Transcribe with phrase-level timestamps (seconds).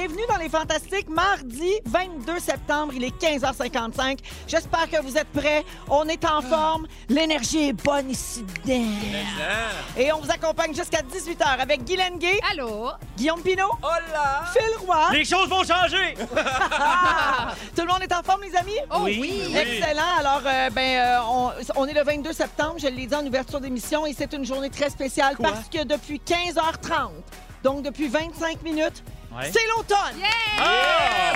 [0.00, 1.10] Bienvenue dans les Fantastiques.
[1.10, 4.18] Mardi 22 septembre, il est 15h55.
[4.48, 5.62] J'espère que vous êtes prêts.
[5.90, 6.86] On est en forme.
[7.10, 8.82] L'énergie est bonne ici dedans.
[9.98, 12.88] Et on vous accompagne jusqu'à 18h avec Guy Lenguet, Allô?
[13.18, 14.44] Guillaume Pinot, Hola!
[14.54, 15.10] Phil Roy.
[15.12, 16.14] Les choses vont changer!
[17.76, 18.78] Tout le monde est en forme, les amis?
[18.90, 19.18] Oh Oui.
[19.20, 19.42] oui!
[19.48, 19.54] Oui.
[19.58, 20.16] Excellent.
[20.18, 23.60] Alors, euh, ben, euh, on, on est le 22 septembre, je l'ai dit en ouverture
[23.60, 25.50] d'émission, et c'est une journée très spéciale Quoi?
[25.50, 27.10] parce que depuis 15h30,
[27.62, 29.02] donc depuis 25 minutes,
[29.32, 29.50] Ouais.
[29.52, 30.20] c'est l'automne.
[30.58, 31.32] Ah!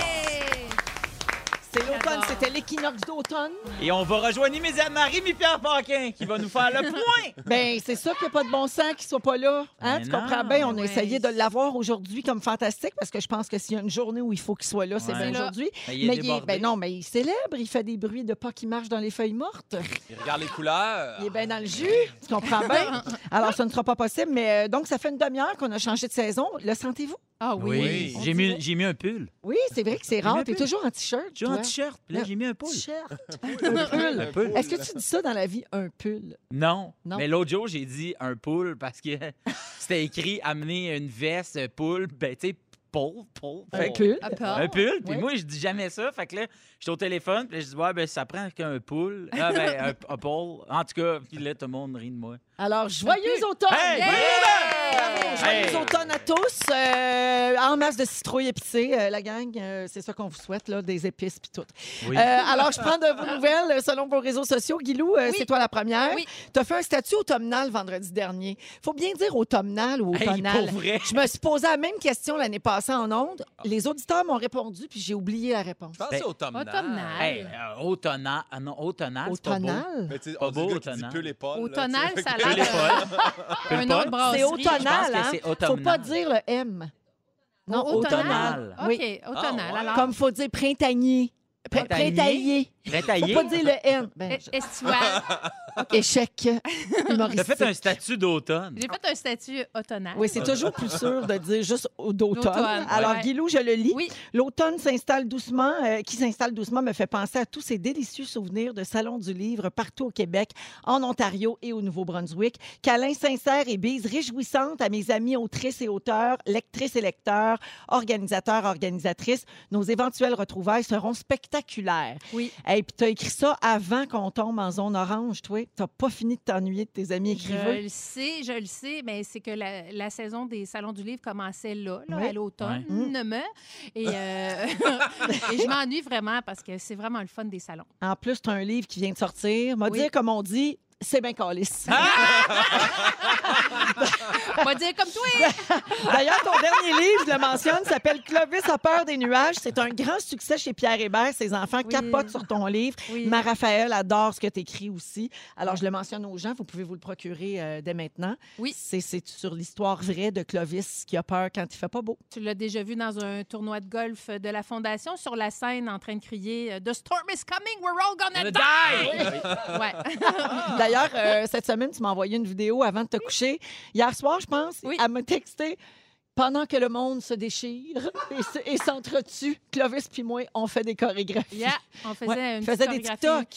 [1.77, 3.51] C'est l'automne, c'était l'équinoxe d'automne.
[3.81, 7.43] Et on va rejoindre mes amis Marie-Pierre Paquin qui va nous faire le point!
[7.45, 9.65] Ben, c'est ça qu'il n'y a pas de bon sens qu'il soit pas là.
[9.81, 9.97] Hein?
[9.99, 10.19] Ben tu non.
[10.21, 10.67] comprends bien?
[10.69, 10.85] On a Ouais.
[10.85, 13.89] essayé de l'avoir aujourd'hui comme fantastique parce que je pense que s'il y a une
[13.89, 15.17] journée où il faut qu'il soit là, c'est Ouais.
[15.17, 15.69] bien aujourd'hui.
[15.89, 18.23] Mais il est Mais il est- ben non, mais il célèbre, il fait des bruits
[18.23, 19.75] de pas qui marchent dans les feuilles mortes.
[20.09, 21.17] Il regarde les couleurs.
[21.19, 21.89] Il est bien dans le jus,
[22.25, 23.03] tu comprends bien?
[23.31, 25.77] Alors, ça ne sera pas possible, mais euh, donc, ça fait une demi-heure qu'on a
[25.77, 26.47] changé de saison.
[26.63, 27.17] Le sentez-vous?
[27.41, 28.13] Ah oui.
[28.13, 28.17] Oui.
[28.59, 29.27] J'ai mis, un pull.
[29.43, 30.41] Oui, c'est vrai que c'est rare.
[30.45, 31.33] T'es toujours en t-shirt.
[31.37, 31.57] Toi.
[31.65, 32.69] T-shirt, puis là, j'ai mis un pull.
[32.69, 33.11] T-shirt.
[33.43, 34.21] un pull.
[34.21, 34.51] Un pull.
[34.55, 36.35] Est-ce que tu dis ça dans la vie, un pull?
[36.51, 36.93] Non.
[37.05, 37.17] Non?
[37.17, 39.11] Mais l'autre jour, j'ai dit un pull parce que
[39.79, 42.55] c'était écrit amener une veste pull, ben tu sais,
[42.91, 43.63] pull, pull?
[43.73, 44.17] Un pull.
[44.21, 45.17] Un pull, puis Ouais.
[45.21, 46.11] moi, je dis jamais ça.
[46.13, 46.47] Fait que là,
[46.79, 49.29] j'étais au téléphone, puis là, je dis, ouais, ben, ça prend qu'un pull.
[49.33, 50.61] Ah, ben, un, un pull.
[50.69, 52.37] En tout cas, puis là, tout le monde rit de moi.
[52.57, 53.69] Alors, joyeux automne!
[53.73, 54.74] Hey!
[55.37, 55.75] Joyeux Hey!
[55.75, 56.59] automne à tous.
[56.71, 59.51] Euh, en masse de citrouilles épicées, euh, la gang.
[59.57, 61.65] euh, c'est ça qu'on vous souhaite, là, des épices puis tout.
[62.07, 62.17] Oui.
[62.17, 64.77] Euh, alors, je prends de vos nouvelles euh, selon vos réseaux sociaux.
[64.81, 65.35] Guilou, euh, Oui.
[65.37, 66.11] c'est toi la première.
[66.15, 66.25] Oui.
[66.53, 68.57] Tu as fait un statut automnal vendredi dernier.
[68.83, 70.65] faut bien dire automnal ou Hey, automnal.
[70.69, 70.99] pour vrai.
[71.03, 73.43] Je me suis posé la même question l'année passée en ondes.
[73.65, 75.91] Les auditeurs m'ont répondu, puis j'ai oublié la réponse.
[75.93, 76.67] Je pense que c'est automnal.
[76.67, 77.21] automnal.
[77.21, 78.41] Hey, euh, automnal.
[78.51, 79.67] Ah non, automnal, c'est pas beau.
[79.67, 80.07] Automnal?
[80.09, 81.11] Mais tu sais, Pas on dit beau, le gars qui dit automnal.
[81.11, 81.57] peu les Paul.
[81.57, 82.29] là, Automnal, tu sais.
[82.29, 83.19] ça a l'air Paul.
[83.77, 84.39] Un autre brasserie.
[84.39, 84.43] C'est
[84.85, 85.39] automnal, Je pense que hein?
[85.43, 85.83] Faut automnal.
[85.83, 86.91] pas dire le M.
[87.67, 88.75] Non, automnal.
[88.79, 89.19] OK, Oui.
[89.27, 89.65] automnal.
[89.69, 89.79] Ah, ouais.
[89.79, 91.31] Alors, Comme faut dire printanier.
[91.69, 92.11] Pr- Printanier?
[92.13, 92.71] Printanier.
[92.85, 93.33] Prêt Faut taillé?
[93.33, 94.09] pas dire le N.
[94.15, 94.93] Ben, e- estival.
[95.91, 96.47] je- échec
[97.09, 97.43] humoristique.
[97.47, 98.75] T'as fait un statut d'automne.
[98.79, 100.13] J'ai fait un statut automnal.
[100.17, 102.43] Oui, c'est toujours plus sûr de dire juste au- d'automne.
[102.43, 103.21] D'automne, Alors, ouais.
[103.21, 103.91] Guilou, je le lis.
[103.95, 104.07] Oui.
[104.33, 108.75] L'automne s'installe doucement, euh, qui s'installe doucement me fait penser à tous ces délicieux souvenirs
[108.75, 110.51] de salons du livre partout au Québec,
[110.83, 112.55] en Ontario et au Nouveau-Brunswick.
[112.83, 118.65] Câlins sincères et bises réjouissantes à mes amis autrices et auteurs, lectrices et lecteurs, organisateurs,
[118.65, 119.45] organisatrices.
[119.71, 121.54] Nos éventuelles retrouvailles seront spectaculaires.
[122.33, 122.51] Oui.
[122.67, 125.59] Et puis, tu as écrit ça avant qu'on tombe en zone orange, toi.
[125.63, 127.81] Tu n'as pas fini de t'ennuyer de tes amis Je écrivains.
[127.81, 131.21] le sais, je le sais, mais c'est que la, la saison des salons du livre
[131.21, 132.27] commençait là, là Oui.
[132.27, 132.83] à l'automne.
[133.95, 134.65] Et, euh,
[135.53, 137.85] et je m'ennuie vraiment parce que c'est vraiment le fun des salons.
[138.01, 139.77] En plus, tu as un livre qui vient de sortir.
[139.77, 141.87] M'a dire, comme on dit, c'est bien calice.
[144.57, 145.23] On va dire comme toi.
[146.11, 149.55] D'ailleurs, ton dernier livre, je le mentionne, s'appelle Clovis a peur des nuages.
[149.61, 151.33] C'est un grand succès chez Pierre Hébert.
[151.33, 151.89] Ses enfants Oui.
[151.89, 152.95] capotent sur ton livre.
[153.11, 153.25] Oui.
[153.27, 155.29] Ma Raphaël adore ce que tu écris aussi.
[155.57, 156.53] Alors, je le mentionne aux gens.
[156.57, 158.35] Vous pouvez vous le procurer euh, dès maintenant.
[158.57, 158.73] Oui.
[158.75, 162.17] C'est sur l'histoire vraie de Clovis qui a peur quand il fait pas beau.
[162.31, 165.89] Tu l'as déjà vu dans un tournoi de golf de la Fondation sur la scène
[165.89, 169.79] en train de crier euh, The storm is coming, we're all gonna die!
[169.79, 169.93] Ouais.
[170.85, 173.59] D'ailleurs, euh, cette semaine, tu m'as envoyé une vidéo avant de te coucher.
[173.93, 174.97] Hier soir, je pense, Oui.
[175.03, 175.77] elle m'a texté.
[176.35, 180.83] Pendant que le monde se déchire et se- et s'entretue, Clovis puis moi, on fait
[180.83, 181.55] des chorégraphies.
[181.55, 181.71] Yeah,
[182.03, 183.01] on faisait Ouais, une faisait des.
[183.01, 183.47] TikTok.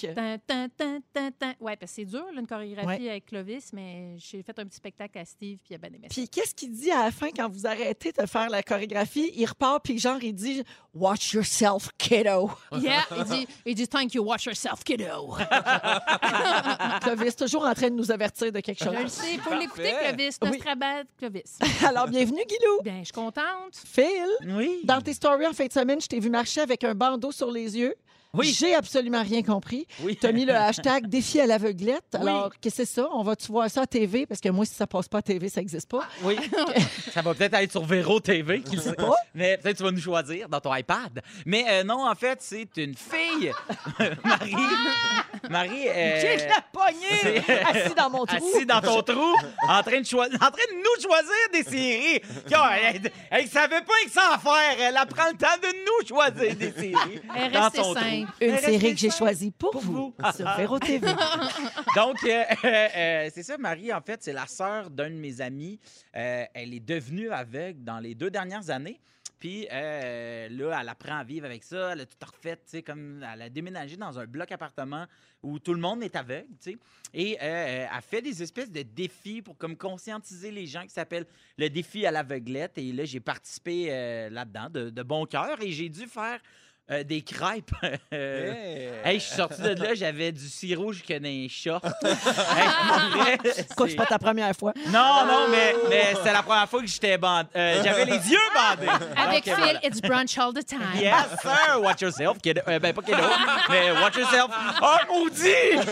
[1.61, 3.11] Ouais, parce que c'est dur, là, une chorégraphie Ouais.
[3.11, 6.09] avec Clovis, mais j'ai fait un petit spectacle à Steve, puis aimé ça.
[6.09, 9.33] Puis qu'est-ce qu'il dit à la fin quand vous arrêtez de faire la chorégraphie?
[9.35, 10.63] Il repart, puis genre, il dit
[10.95, 12.51] «Watch yourself, kiddo
[12.81, 15.35] Yeah, il dit, il dit Thank you, watch yourself, kiddo.».
[17.03, 19.13] Clovis, toujours en train de nous avertir de quelque Je le chose.
[19.13, 19.93] sais, il faut l'écouter.
[20.01, 20.39] Clovis.
[20.43, 20.61] Oui.
[21.19, 21.59] Clovis.
[21.85, 22.43] Alors, bienvenue,
[22.83, 23.45] Bien, je suis contente.
[23.73, 24.05] Phil,
[24.47, 24.81] Oui.
[24.85, 27.51] dans tes stories en fin de semaine, je t'ai vu marcher avec un bandeau sur
[27.51, 27.95] les yeux.
[28.39, 28.57] Oui.
[28.59, 29.87] J'ai absolument rien compris.
[30.01, 30.17] Oui.
[30.21, 32.03] Tu as mis le hashtag défi à l'aveuglette.
[32.15, 32.21] Oui.
[32.21, 33.09] Alors, qu'est-ce que c'est ça?
[33.13, 34.27] On va-tu voir ça à TV?
[34.27, 36.07] Parce que moi, si ça passe pas à TV, ça n'existe pas.
[36.23, 36.37] Oui.
[37.13, 38.95] ça va peut-être être sur Véro TV, qui le sait.
[38.95, 39.13] pas.
[39.35, 41.21] Mais peut-être tu vas nous choisir dans ton iPad.
[41.47, 43.53] Mais euh, non, en fait, c'est une fille,
[44.25, 44.55] Marie.
[45.51, 48.37] Marie, euh, J'ai la poignée assis dans mon trou.
[48.37, 49.35] assis dans ton trou,
[49.69, 52.21] en train de choi- en train de nous choisir des séries.
[52.93, 54.77] Elle, elle savait pas que ça en faire.
[54.81, 57.21] Elle apprend le temps de nous choisir des séries.
[57.37, 58.03] Elle est dans restée son trou.
[58.05, 58.28] simple.
[58.41, 60.33] Une série que j'ai choisie pour, Pour vous, vous.
[60.37, 61.07] sur Véro TV.
[61.97, 65.41] Donc, euh, euh, euh, c'est ça, Marie, en fait, c'est la sœur d'un de mes
[65.41, 65.79] amis.
[66.17, 69.01] Euh, elle est devenue aveugle dans les deux dernières années.
[69.39, 71.93] Puis euh, là, elle apprend à vivre avec ça.
[71.93, 75.07] Elle a tout refait, tu sais, comme elle a déménagé dans un bloc appartement
[75.43, 76.79] où tout le monde est aveugle, tu sais.
[77.15, 81.27] Et euh, elle fait des espèces de défis pour comme conscientiser les gens qui s'appellent
[81.57, 82.79] le défi à l'aveuglette.
[82.79, 86.41] Et là, j'ai participé euh, là-dedans de, de bon cœur et j'ai dû faire
[86.91, 87.71] euh, des crêpes.
[88.13, 88.89] Euh, Hey.
[89.15, 91.83] Hey, je suis sorti de là, j'avais du sirop jusque dans les shorts.
[92.57, 94.73] Hey, c'est- c'est pas ta première fois?
[94.87, 97.49] Non, non, mais, mais c'était la première fois que j'étais bandé.
[97.57, 98.91] Euh, j'avais les yeux bandés.
[99.17, 99.81] Avec Phil, voilà.
[99.87, 100.81] it's brunch all the time.
[100.97, 101.81] Yes, sir.
[101.83, 102.39] Watch yourself.
[102.43, 102.61] Kiddo.
[102.67, 103.19] Euh, ben, pas kiddo,
[103.69, 104.47] mais watch yourself.
[104.83, 105.89] Oh, maudit!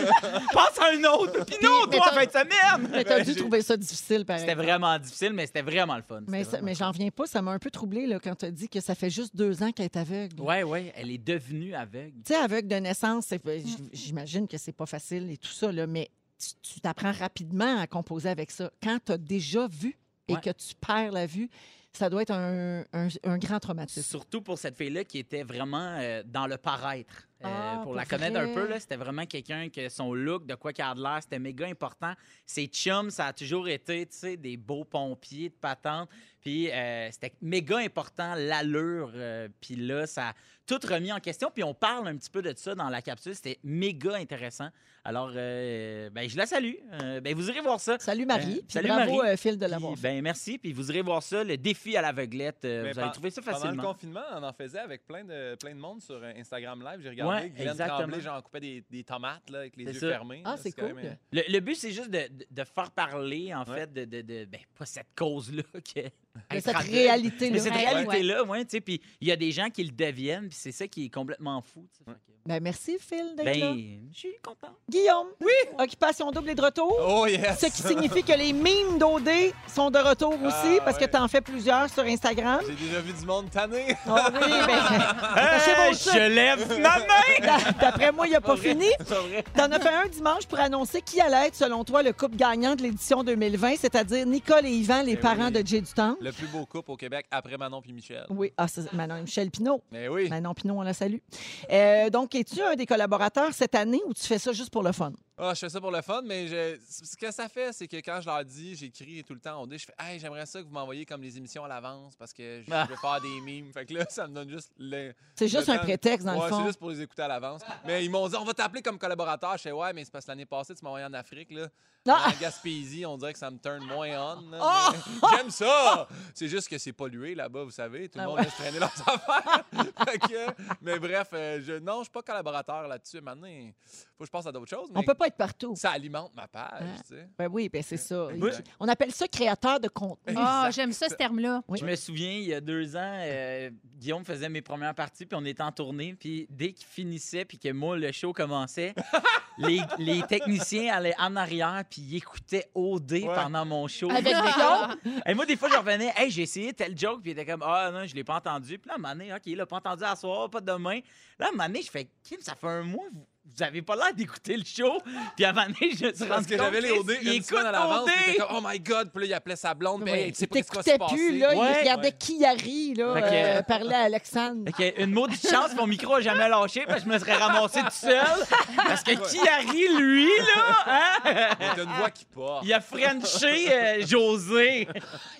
[0.53, 1.45] Passe à un autre.
[1.45, 2.89] Puis non, mais toi, en t'as- fin de semaine.
[2.91, 4.41] Mais t'as dû trouver ça difficile, pareil.
[4.41, 6.21] C'était vraiment difficile, mais c'était vraiment le fun.
[6.27, 6.43] Mais,
[6.75, 8.95] j'en reviens pas, ça m'a un peu troublé là, quand tu as dit que ça
[8.95, 10.39] fait juste deux ans qu'elle est aveugle.
[10.41, 12.13] Ouais, ouais, elle est devenue aveugle.
[12.25, 13.33] Tu sais, aveugle de naissance,
[13.93, 17.87] j'imagine que c'est pas facile et tout ça, là, mais tu- tu t'apprends rapidement à
[17.87, 18.71] composer avec ça.
[18.81, 19.97] Quand tu as déjà vu
[20.27, 20.41] et Ouais.
[20.41, 21.49] que tu perds la vue,
[21.93, 24.03] ça doit être un, un- un grand traumatisme.
[24.03, 27.26] Surtout pour cette fille-là qui était vraiment euh, dans le paraître.
[27.43, 30.45] Euh, Ah, pour pour la connaître un peu, là, c'était vraiment quelqu'un que son look,
[30.45, 32.13] de quoi qu'il a de l'air, c'était méga important.
[32.45, 36.09] Ses chums, ça a toujours été, tu sais, des beaux pompiers de patente.
[36.41, 39.11] Puis euh, c'était méga important, l'allure.
[39.15, 40.33] euh, puis là, ça a
[40.65, 41.51] tout remis en question.
[41.53, 43.35] Puis on parle un petit peu de ça dans la capsule.
[43.35, 44.69] C'était méga intéressant.
[45.03, 46.73] Alors, euh, ben, je la salue.
[47.01, 47.97] Euh, ben, vous irez voir ça.
[47.99, 49.37] Salut Marie, Euh, puis salut bravo Marie.
[49.37, 50.57] Phil de l'avoir ben, merci.
[50.57, 52.65] Puis vous irez voir ça, le défi à l'aveuglette.
[52.65, 53.83] Euh, vous allez trouver ça Pendant le facilement.
[53.93, 56.99] confinement, on en faisait avec plein de, plein de monde sur Instagram Live.
[57.01, 57.99] J'ai regardé Ouais, Glenn exactement.
[57.99, 60.09] Tremblay, j'en coupais des, des tomates là, avec les yeux ça.
[60.09, 60.41] fermés.
[60.45, 60.93] Ah, c'est cool.
[60.93, 63.79] même, euh, Le, le but, c'est juste de, de- de faire parler, en Ouais.
[63.81, 65.63] fait, de, de, de- ben, pas cette cause-là,
[65.95, 66.01] que,
[66.53, 67.51] De cette réalité-là.
[67.53, 69.91] mais cette Ouais, réalité-là, ouais, tu sais, puis il y a des gens qui le
[69.91, 71.85] deviennent, puis c'est ça qui est complètement fou.
[72.45, 73.73] Ben, merci Phil d'être là.
[73.73, 74.73] Ben, je suis content.
[74.89, 75.51] Guillaume, oui.
[75.77, 76.97] Occupation double et de retour.
[77.05, 77.59] Oh yes!
[77.59, 79.29] Ce qui signifie que les mimes d'OD
[79.67, 82.61] sont de retour aussi, Ah, parce que tu en fais plusieurs sur Instagram.
[82.65, 83.97] J'ai déjà vu du monde tanné.
[84.07, 84.79] Oh oui, ben,
[85.35, 86.13] Hey, sucres.
[86.15, 87.71] je lève ma main!
[87.81, 88.85] D'après moi, il n'a pas fini.
[89.01, 89.43] Vrai.
[89.53, 92.75] T'en as fait un dimanche pour annoncer qui allait être, selon toi, le couple gagnant
[92.75, 95.61] de l'édition 2020, c'est-à-dire Nicole et Yvan, les Eh parents oui.
[95.61, 96.15] de Jay du Temps.
[96.27, 98.25] Le plus beau couple au Québec après Manon puis Michel.
[98.29, 99.81] Oui, ah, c'est Manon et Michel Pinault.
[99.93, 100.27] Mais oui.
[100.27, 101.19] Manon Pinault, on la salue.
[101.71, 104.91] Euh, donc, es-tu un des collaborateurs cette année ou tu fais ça juste pour le
[104.91, 105.13] fun?
[105.39, 106.79] Ah, je fais ça pour le fun, mais je...
[106.89, 109.67] ce que ça fait, c'est que quand je leur dis, j'écris tout le temps au
[109.67, 112.33] dé, je fais Hey, j'aimerais ça que vous m'envoyiez comme les émissions à l'avance parce
[112.33, 112.85] que je Ah.
[112.89, 113.71] veux faire des mimes.
[113.71, 115.13] Fait que là, ça me donne juste le.
[115.35, 116.57] C'est juste le un temps- prétexte, dans ouais, le fond.
[116.61, 117.61] c'est juste pour les écouter à l'avance.
[117.85, 119.53] Mais ils m'ont dit, on va t'appeler comme collaborateur.
[119.57, 121.67] Je fais, ouais, mais c'est parce que l'année passée, tu m'as envoyé en Afrique, là.
[122.09, 122.29] Ah!
[122.33, 124.07] En Gaspésie, on dirait que ça me turn moins
[124.37, 124.49] on.
[124.49, 124.59] là,
[125.21, 125.27] Oh!
[125.35, 126.07] J'aime ça!
[126.33, 128.07] C'est juste que c'est pollué là-bas, vous savez.
[128.07, 128.43] Tout le Ah monde ouais.
[128.45, 129.63] laisse traîner leurs affaires.
[130.07, 133.19] Fait que- mais bref, euh, je, non, je suis pas collaborateur là-dessus.
[133.19, 133.49] Maintenant,
[134.17, 134.89] faut que je passe à d'autres choses.
[134.95, 135.73] On mais peut pas être partout.
[135.75, 137.01] Ça alimente ma page, Ah.
[137.07, 137.27] tu sais.
[137.37, 138.27] Ben oui, ben c'est ça.
[138.33, 138.67] Exact.
[138.79, 140.33] On appelle ça créateur de contenu.
[140.37, 141.61] Ah, j'aime ça, ce terme-là.
[141.67, 141.77] Oui.
[141.79, 145.37] Je me souviens, il y a deux ans, euh, Guillaume faisait mes premières parties, puis
[145.39, 148.93] on était en tournée, puis dès qu'il finissait, puis que moi, le show commençait,
[149.57, 153.21] les, les techniciens allaient en arrière, puis ils écoutaient OD Ouais.
[153.35, 154.09] pendant mon show.
[154.09, 155.21] Avec Guillaume?
[155.25, 157.63] Et moi, des fois, je revenais, hey, j'ai essayé tel joke, puis il était comme,
[157.65, 158.77] ah non, je l'ai pas entendu.
[158.77, 160.99] Puis là, à un moment donné, OK, il l'a pas entendu à soir, pas demain.
[161.39, 163.25] Là, à un moment donné, je fais, Kim, ça fait un mois, vous,
[163.55, 165.01] vous avez pas l'air d'écouter le show.
[165.35, 167.11] Puis à un moment donné, je me suis Parce rendu que compte, j'avais les OD
[167.21, 168.01] il une écoute semaine à l'avance.
[168.03, 168.05] OD.
[168.05, 169.09] puis il était comme, oh my God!
[169.11, 170.03] Puis là, il appelait sa blonde.
[170.05, 171.49] Puis, hey, tu sais pas Il ce qui va se plus, là?
[171.55, 171.55] Ouais.
[171.73, 172.15] Il regardait Ouais.
[172.19, 172.39] qui
[172.95, 173.27] là, Fait que-
[173.59, 174.63] euh, parlait à Alexandre?
[174.75, 177.35] Fait que une maudite chance, mon micro a jamais lâché, parce que je me serais
[177.35, 178.21] ramassé tout seul.
[178.75, 181.19] Parce que qui a ri, lui, là, hein?
[181.59, 182.63] Mais t'as une voix qui porte.
[182.65, 184.87] Il a Frenché euh, José.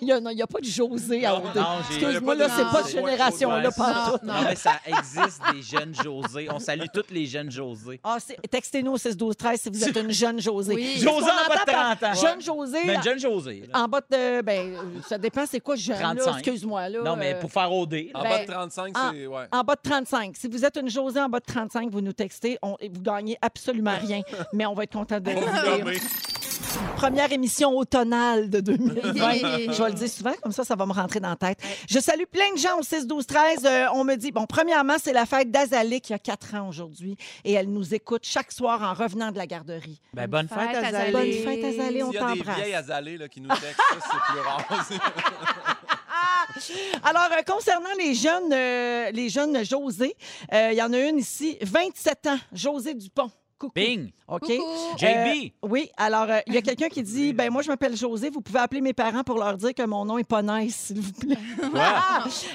[0.00, 1.56] Il n'y a, non, il y a pas de José à Non, OD.
[1.56, 3.74] non, j'ai- Excuse-moi, il y a là, pas c'est de- pas non, de génération-là, Ouais,
[3.76, 6.48] pas non, Non, mais ça existe des jeunes José.
[6.50, 7.97] On salue tous les jeunes José.
[8.04, 10.74] Ah, c'est- Textez-nous au 6 12 13 si vous êtes une jeune José.
[10.74, 10.82] Oui.
[10.94, 12.20] Qu'est-ce José qu'on en bas de entend par 30 ans.
[12.20, 12.78] Jeune José.
[12.84, 13.64] Mais une jeune José.
[13.72, 13.80] là.
[13.82, 14.42] En bas de.
[14.42, 14.76] Ben, euh,
[15.08, 16.14] ça dépend, c'est quoi jeune, là?
[16.14, 16.38] 35.
[16.38, 17.02] Excuse-moi, là.
[17.02, 17.92] Non, mais euh, pour faire OD.
[17.92, 18.00] là.
[18.14, 19.26] En Ben, bas de 35, en- c'est.
[19.26, 19.44] Ouais.
[19.52, 20.36] En bas de 35.
[20.36, 22.58] Si vous êtes une Josée en bas de 35, vous nous textez.
[22.62, 24.20] On, vous gagnez absolument rien,
[24.52, 26.00] mais on va être content de On va vous lire.
[26.96, 29.72] Première émission automnale de 2020.
[29.72, 31.58] Je vais le dire souvent, comme ça, ça va me rentrer dans la tête.
[31.88, 33.64] Je salue plein de gens au 6, 12, 13.
[33.64, 37.16] Euh, on me dit, bon, premièrement, c'est la fête d'Azalée qui a 4 ans aujourd'hui
[37.44, 40.00] et elle nous écoute chaque soir en revenant de la garderie.
[40.12, 41.12] Ben, bonne fête, fête, Azalée.
[41.12, 42.56] Bonne fête, Azalée, on S'il y a des t'embrasse.
[42.56, 44.64] vieilles azalées là, qui nous textent, c'est plus rare.
[47.04, 50.16] Alors, euh, concernant les jeunes, euh, les jeunes José,
[50.52, 53.30] euh, il y en a une ici, 27 ans, José Dupont.
[53.58, 53.72] Coucou.
[53.74, 54.10] Bing!
[54.28, 54.40] OK?
[54.40, 54.98] Coucou.
[54.98, 55.52] JB!
[55.62, 58.30] Oui, alors, euh, il y a quelqu'un qui dit ben moi, je m'appelle José.
[58.30, 61.00] Vous pouvez appeler mes parents pour leur dire que mon nom est pas nice, s'il
[61.00, 61.36] vous plaît.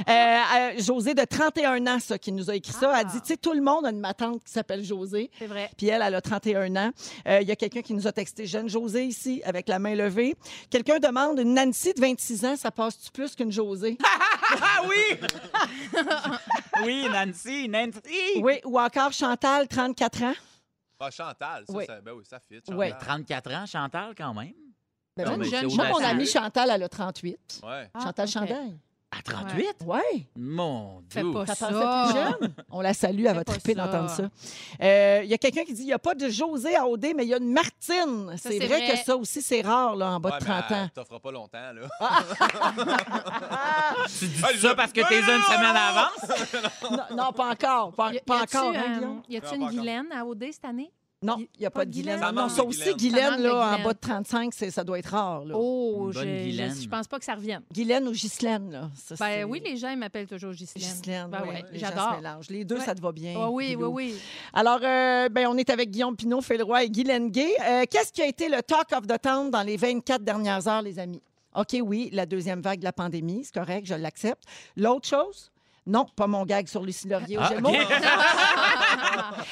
[0.09, 3.03] Euh, euh, José, de 31 ans, ça, qui nous a écrit ça, a Ah.
[3.03, 5.29] dit tu sais, tout le monde a une ma tante qui s'appelle José.
[5.39, 5.69] C'est vrai.
[5.77, 6.91] Puis elle, elle a 31 ans.
[7.27, 9.95] Euh, Il y a quelqu'un qui nous a texté jeune José ici, avec la main
[9.95, 10.35] levée.
[10.69, 13.97] Quelqu'un demande une Nancy de 26 ans, ça passe-tu plus qu'une José?
[14.61, 15.17] Ah oui!
[16.85, 18.41] oui, Nancy, Nancy!
[18.41, 20.33] oui, ou encore Chantal, 34 ans.
[20.99, 21.85] Ah, Chantal, ça, Oui.
[21.85, 22.61] ça, ben oui, ça fit.
[22.69, 22.89] Ouais.
[22.91, 23.07] Chantal.
[23.07, 24.53] 34 ans, Chantal, quand même?
[25.17, 26.05] Ben, Non, moi, mais jeune moi, mon audacieux.
[26.15, 27.61] amie Chantal, elle a 38.
[27.63, 27.89] Ouais.
[27.93, 28.31] Ah, Chantal ok.
[28.33, 28.77] Chandail.
[29.15, 29.75] À 38?
[29.85, 30.25] Oui.
[30.35, 31.31] Mon Fais Dieu!
[31.33, 31.67] pas Ça ça.
[31.67, 32.55] plus jeune?
[32.71, 33.85] On la salue, elle Fais va triper ça.
[33.85, 34.23] d'entendre ça.
[34.81, 37.13] Euh, Il y a quelqu'un qui dit il n'y a pas de José à OD,
[37.15, 38.31] mais il y a une Martine.
[38.37, 38.89] Ça, C'est vrai, vrai.
[38.91, 40.81] que ça aussi, c'est rare là, en bas Ouais, de mais 30 ans.
[40.85, 41.87] elle t'offrera pas longtemps, là.
[44.19, 45.79] Tu dis Ah, ça parce que Non, t'es une semaine non.
[45.79, 47.09] avance?
[47.11, 47.91] non, non, pas encore.
[47.93, 49.21] Pas, Y, pas y encore, hein, euh, Guillaume?
[49.29, 49.69] y a-tu une.
[49.69, 50.91] Guylaine à OD cette année?
[51.23, 52.15] Non, il n'y a pas, pas de Guylaine.
[52.19, 52.35] Guylaine?
[52.35, 52.97] Non, Ça non, ça de aussi, Guylaine.
[52.97, 53.83] Guylaine, Ça manque de là, en Guylaine.
[53.85, 55.45] bas de 35, c'est- ça doit être rare.
[55.45, 55.55] Là.
[55.57, 56.75] Oh, Une je, bonne Guylaine.
[56.81, 57.61] je pense pas que ça revienne.
[57.71, 58.89] Guylaine ou Ghislaine, là?
[58.95, 60.83] Ça, c'est- Ben oui, les gens ils m'appellent toujours Ghislaine.
[60.83, 62.15] Ghislaine, Ben oui, ouais, les gens se j'adore.
[62.17, 62.49] mélangent.
[62.49, 62.85] Les deux, Ouais.
[62.85, 63.33] ça te va bien.
[63.37, 63.87] Ah oui, oui, Guilou.
[63.93, 64.15] oui.
[64.53, 67.55] Alors, euh, ben, on est avec Guillaume Pinot, Phil-Roy et Guy Lenguet.
[67.61, 70.81] Euh, Qu'est-ce qui a été le talk of the town dans les 24 dernières heures,
[70.81, 71.21] les amis?
[71.55, 74.43] OK, oui, la deuxième vague de la pandémie, c'est correct, je l'accepte.
[74.75, 75.51] L'autre chose?
[75.85, 77.73] Non, pas mon gag sur Lucie Laurier au Ah, Gémeaux.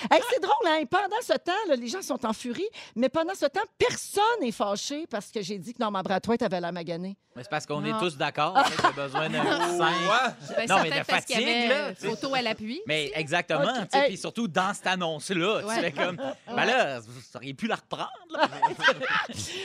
[0.09, 0.83] Hey, c'est drôle, hein?
[0.89, 4.51] Pendant ce temps, là, les gens sont en furie, mais pendant ce temps, personne n'est
[4.51, 7.17] fâché parce que j'ai dit que Norma Brathwaite avait la maganée.
[7.35, 8.57] Mais c'est parce qu'on est tous d'accord.
[8.81, 9.41] J'ai besoin d'un.
[9.81, 10.57] Ouais.
[10.57, 12.07] Ben, Non, mais parce qu'il y fatigue, avait là, euh, tu sais.
[12.09, 12.81] photo à l'appui.
[12.87, 13.63] Mais exactement.
[13.63, 13.75] OK.
[13.83, 14.07] tu sais, Hey.
[14.09, 15.65] Puis surtout dans cette annonce-là.
[15.65, 15.75] Ouais.
[15.75, 16.17] Tu fais comme.
[16.17, 18.09] Ben là, vous auriez pu la reprendre.
[18.31, 18.47] là.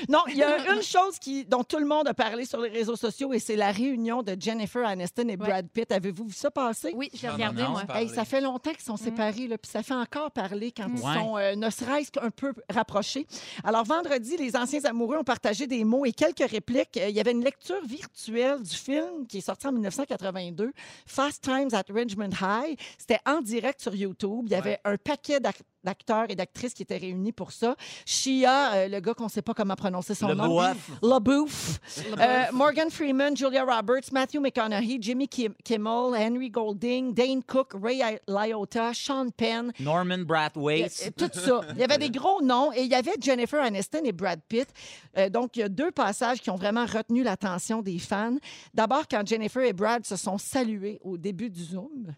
[0.08, 2.70] Non, il y a une chose qui, dont tout le monde a parlé sur les
[2.70, 5.90] réseaux sociaux et c'est la réunion de Jennifer Aniston et Brad Pitt.
[5.90, 6.50] Avez-vous vu ça?
[6.94, 7.82] Oui, j'ai Non, regardé, non, moi.
[7.94, 11.02] Hey, ça fait longtemps qu'ils sont séparés, là, puis ça fait encore parler quand ils
[11.02, 11.14] Ouais.
[11.14, 13.26] sont, euh, ne serait-ce qu'un peu rapprochés.
[13.64, 16.96] Alors, vendredi, les anciens amoureux ont partagé des mots et quelques répliques.
[16.96, 20.72] Euh, Il y avait une lecture virtuelle du film qui est sorti en 1982,
[21.06, 22.78] Fast Times at Richmond High.
[22.98, 24.42] C'était en direct sur YouTube.
[24.46, 27.76] Il y avait un paquet d'ac- d'acteurs et d'actrices qui étaient réunis pour ça.
[28.04, 30.60] Shia, euh, le gars qu'on ne sait pas comment prononcer son Le nom.
[31.02, 31.78] LaBouffe.
[32.18, 38.02] Euh, Morgan Freeman, Julia Roberts, Matthew McConaughey, Jimmy Kim- Kimmel, Henry Golding, Dane Cook, Ray
[38.28, 39.72] Liotta, Sean Penn.
[39.80, 41.14] Norman Euh, Brathwaite.
[41.16, 41.60] Tout ça.
[41.74, 44.66] Il y avait des gros noms et il y avait Jennifer Aniston et Brad Pitt.
[45.16, 48.36] Euh, donc, il y a deux passages qui ont vraiment retenu l'attention des fans.
[48.74, 52.14] D'abord, quand Jennifer et Brad se sont salués au début du Zoom.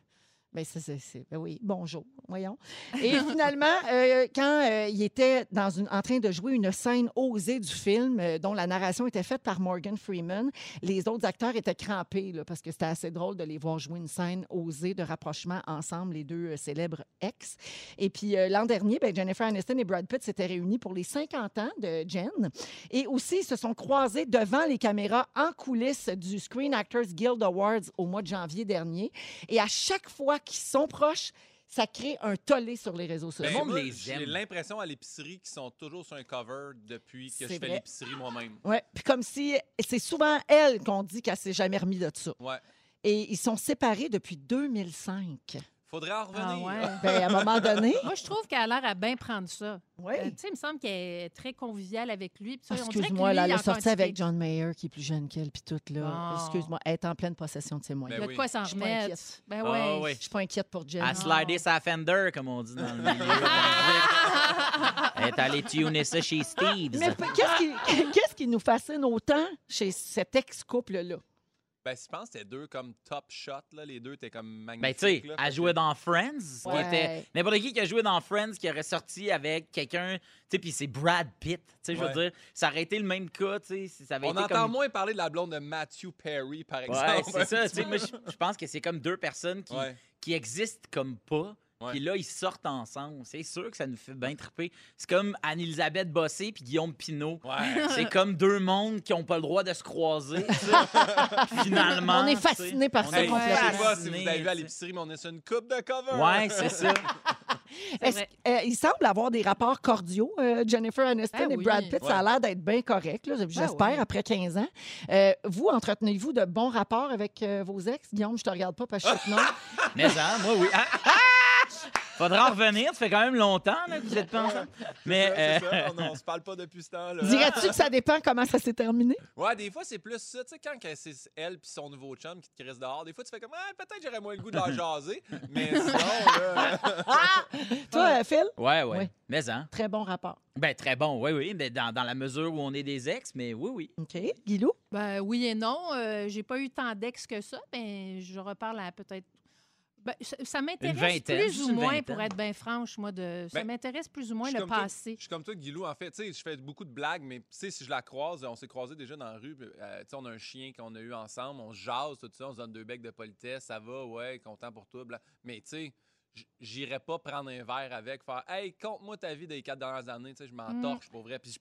[0.59, 2.59] Ben, ben oui, bonjour, voyons.
[3.01, 7.69] Et finalement, euh, quand euh, il était en train de jouer une scène osée du
[7.69, 10.51] film, euh, dont la narration était faite par Morgan Freeman,
[10.83, 14.09] les autres acteurs étaient crampés parce que c'était assez drôle de les voir jouer une
[14.09, 17.57] scène osée de rapprochement ensemble, les deux célèbres ex.
[17.97, 21.59] Et puis l'an dernier, ben, Jennifer Aniston et Brad Pitt s'étaient réunis pour les 50
[21.59, 22.51] ans de Jen.
[22.91, 27.91] Et aussi, se sont croisés devant les caméras en coulisses du Screen Actors Guild Awards
[27.97, 29.13] au mois de janvier dernier.
[29.49, 31.33] Et à chaque fois qu'ils sont proches,
[31.67, 33.59] ça crée un tollé sur les réseaux Ben, sociaux.
[33.59, 37.47] monde moi, les J'ai l'impression à l'épicerie qu'ils sont toujours sur un cover depuis que
[37.47, 38.59] je fais l'épicerie moi-même.
[38.65, 42.33] Ouais, puis comme si c'est souvent elle qu'on dit qu'elle s'est jamais remis de ça.
[42.41, 42.57] Ouais.
[43.05, 45.59] Et ils sont séparés depuis 2005.
[45.91, 46.67] Faudrait en Ah revenir.
[46.67, 46.75] ouais.
[47.03, 49.81] Ben, à un moment donné, Moi, je trouve qu'elle a l'air à bien prendre ça.
[49.99, 50.15] oui.
[50.19, 50.91] Euh, tu sais, il me semble qu'elle
[51.25, 52.59] est très conviviale avec lui.
[52.59, 55.63] que Excuse-moi, il elle a sorti avec John Mayer, qui est plus jeune qu'elle, puis
[55.63, 56.35] tout, là.
[56.41, 58.23] Excuse-moi, elle est en pleine possession de ses Il y moyens.
[58.23, 59.05] a Ben de quoi s'en Je suis pas remettre.
[59.05, 59.43] inquiète.
[59.49, 59.99] Ben Ah, ouais.
[60.01, 60.15] ouais.
[60.15, 61.03] Je suis pas inquiète pour Jen.
[61.03, 63.25] À slider sa Fender, comme on dit dans le milieu.
[65.17, 66.99] Elle est allée tuner ça chez Steve's.
[66.99, 67.73] Mais qu'est-ce qui,
[68.13, 71.17] qu'est-ce qui nous fascine autant chez cet ex-couple-là?
[71.89, 73.53] Ben, je pense que c'était deux comme top shot.
[73.73, 73.85] Là.
[73.87, 74.83] Les deux étaient comme magnifiques.
[74.83, 76.39] Ben, tu sais, elle fait jouait dans Friends.
[76.63, 76.87] qui Ouais.
[76.87, 80.59] était N'importe qui qui a joué dans Friends qui aurait sorti avec quelqu'un, tu sais,
[80.59, 81.61] puis c'est Brad Pitt.
[81.67, 82.13] Tu sais, je veux Ouais.
[82.31, 84.73] dire, ça aurait été le même cas, tu sais, ça avait On été entend comme...
[84.73, 87.01] moins parler de la blonde de Matthew Perry, par exemple.
[87.07, 87.69] Ouais, c'est ça.
[87.69, 89.97] Tu sais, moi, je je pense que c'est comme deux personnes qui, Ouais.
[90.21, 91.57] qui existent comme pas.
[91.91, 93.21] Puis là, ils sortent ensemble.
[93.25, 94.73] C'est sûr que ça nous fait bien triper.
[94.97, 97.41] C'est comme Anne-Elisabeth Bossé puis Guillaume Pinot.
[97.45, 97.87] Ouais.
[97.95, 100.45] C'est comme deux mondes qui n'ont pas le droit de se croiser.
[101.63, 102.23] Finalement.
[102.25, 102.49] On est tu sais.
[102.49, 105.17] fasciné par ça je sais pas si vous avez vu à l'épicerie, mais on est
[105.17, 106.21] sur une coupe de cover.
[106.21, 106.95] Ouais, c'est ça.
[108.47, 111.65] Euh, il semble avoir des rapports cordiaux, euh, Jennifer Aniston Ah et oui.
[111.65, 112.03] Brad Pitt.
[112.03, 113.99] Ça a l'air d'être bien correct, là, j'espère, ouais.
[113.99, 114.69] après 15 ans.
[115.11, 118.09] Euh, vous, entretenez-vous de bons rapports avec euh, vos ex?
[118.13, 119.43] Guillaume, je te regarde pas parce que je sais que non.
[119.97, 120.69] Mais ça, moi, oui.
[120.73, 120.87] Ah,
[122.17, 122.91] Faudra en revenir.
[122.93, 124.69] Ça fait quand même longtemps là, que vous êtes pas ensemble.
[125.07, 127.23] Mais, ça, euh, on, on se parle pas depuis ce temps-là.
[127.23, 129.17] Dirais-tu que ça dépend comment ça s'est terminé?
[129.37, 130.43] Ouais, des fois, c'est plus ça.
[130.45, 133.23] Tu sais, quand c'est elle puis son nouveau chum qui te crisse dehors, des fois,
[133.25, 135.23] tu fais comme, ah, peut-être j'aurais moins le goût de la jaser.
[135.51, 136.79] Mais sinon, là.
[137.91, 138.45] Toi, euh, Phil?
[138.57, 138.99] ouais, ouais.
[138.99, 139.09] Oui.
[139.29, 139.69] Mais hein?
[139.71, 140.41] Très bon rapport.
[140.57, 141.55] Ben, très bon, oui, oui.
[141.55, 143.91] Mais dans, dans la mesure où on est des ex, mais oui, oui.
[143.97, 144.19] OK.
[144.47, 144.73] Guilou?
[144.91, 145.79] Ben, oui et non.
[145.95, 149.27] Euh, j'ai pas eu tant d'ex que ça, mais je reparle à peut-être.
[150.09, 153.47] Ben, ça ça m'intéresse plus ou moins, pour être bien franche, moi, de.
[153.51, 155.15] Ça Ben, m'intéresse plus ou moins le toi- passé.
[155.17, 156.11] Je suis comme toi, Guilou, en fait.
[156.11, 158.57] Tu sais, je fais beaucoup de blagues, mais tu sais, si je la croise, on
[158.57, 159.57] s'est croisés déjà dans la rue.
[159.61, 162.31] euh, tu sais, on a un chien qu'on a eu ensemble, on se jase, tout
[162.33, 165.05] ça, on se donne deux becs de politesse, ça va, ouais, content pour toi.
[165.05, 165.21] bla.
[165.45, 165.93] Mais tu sais,
[166.61, 170.31] j'irais pas prendre un verre avec, faire Hey, conte-moi ta vie des quatre dernières années.
[170.35, 170.99] Tu sais, je m'en Mm.
[171.11, 171.39] pour vrai.
[171.39, 171.55] Puis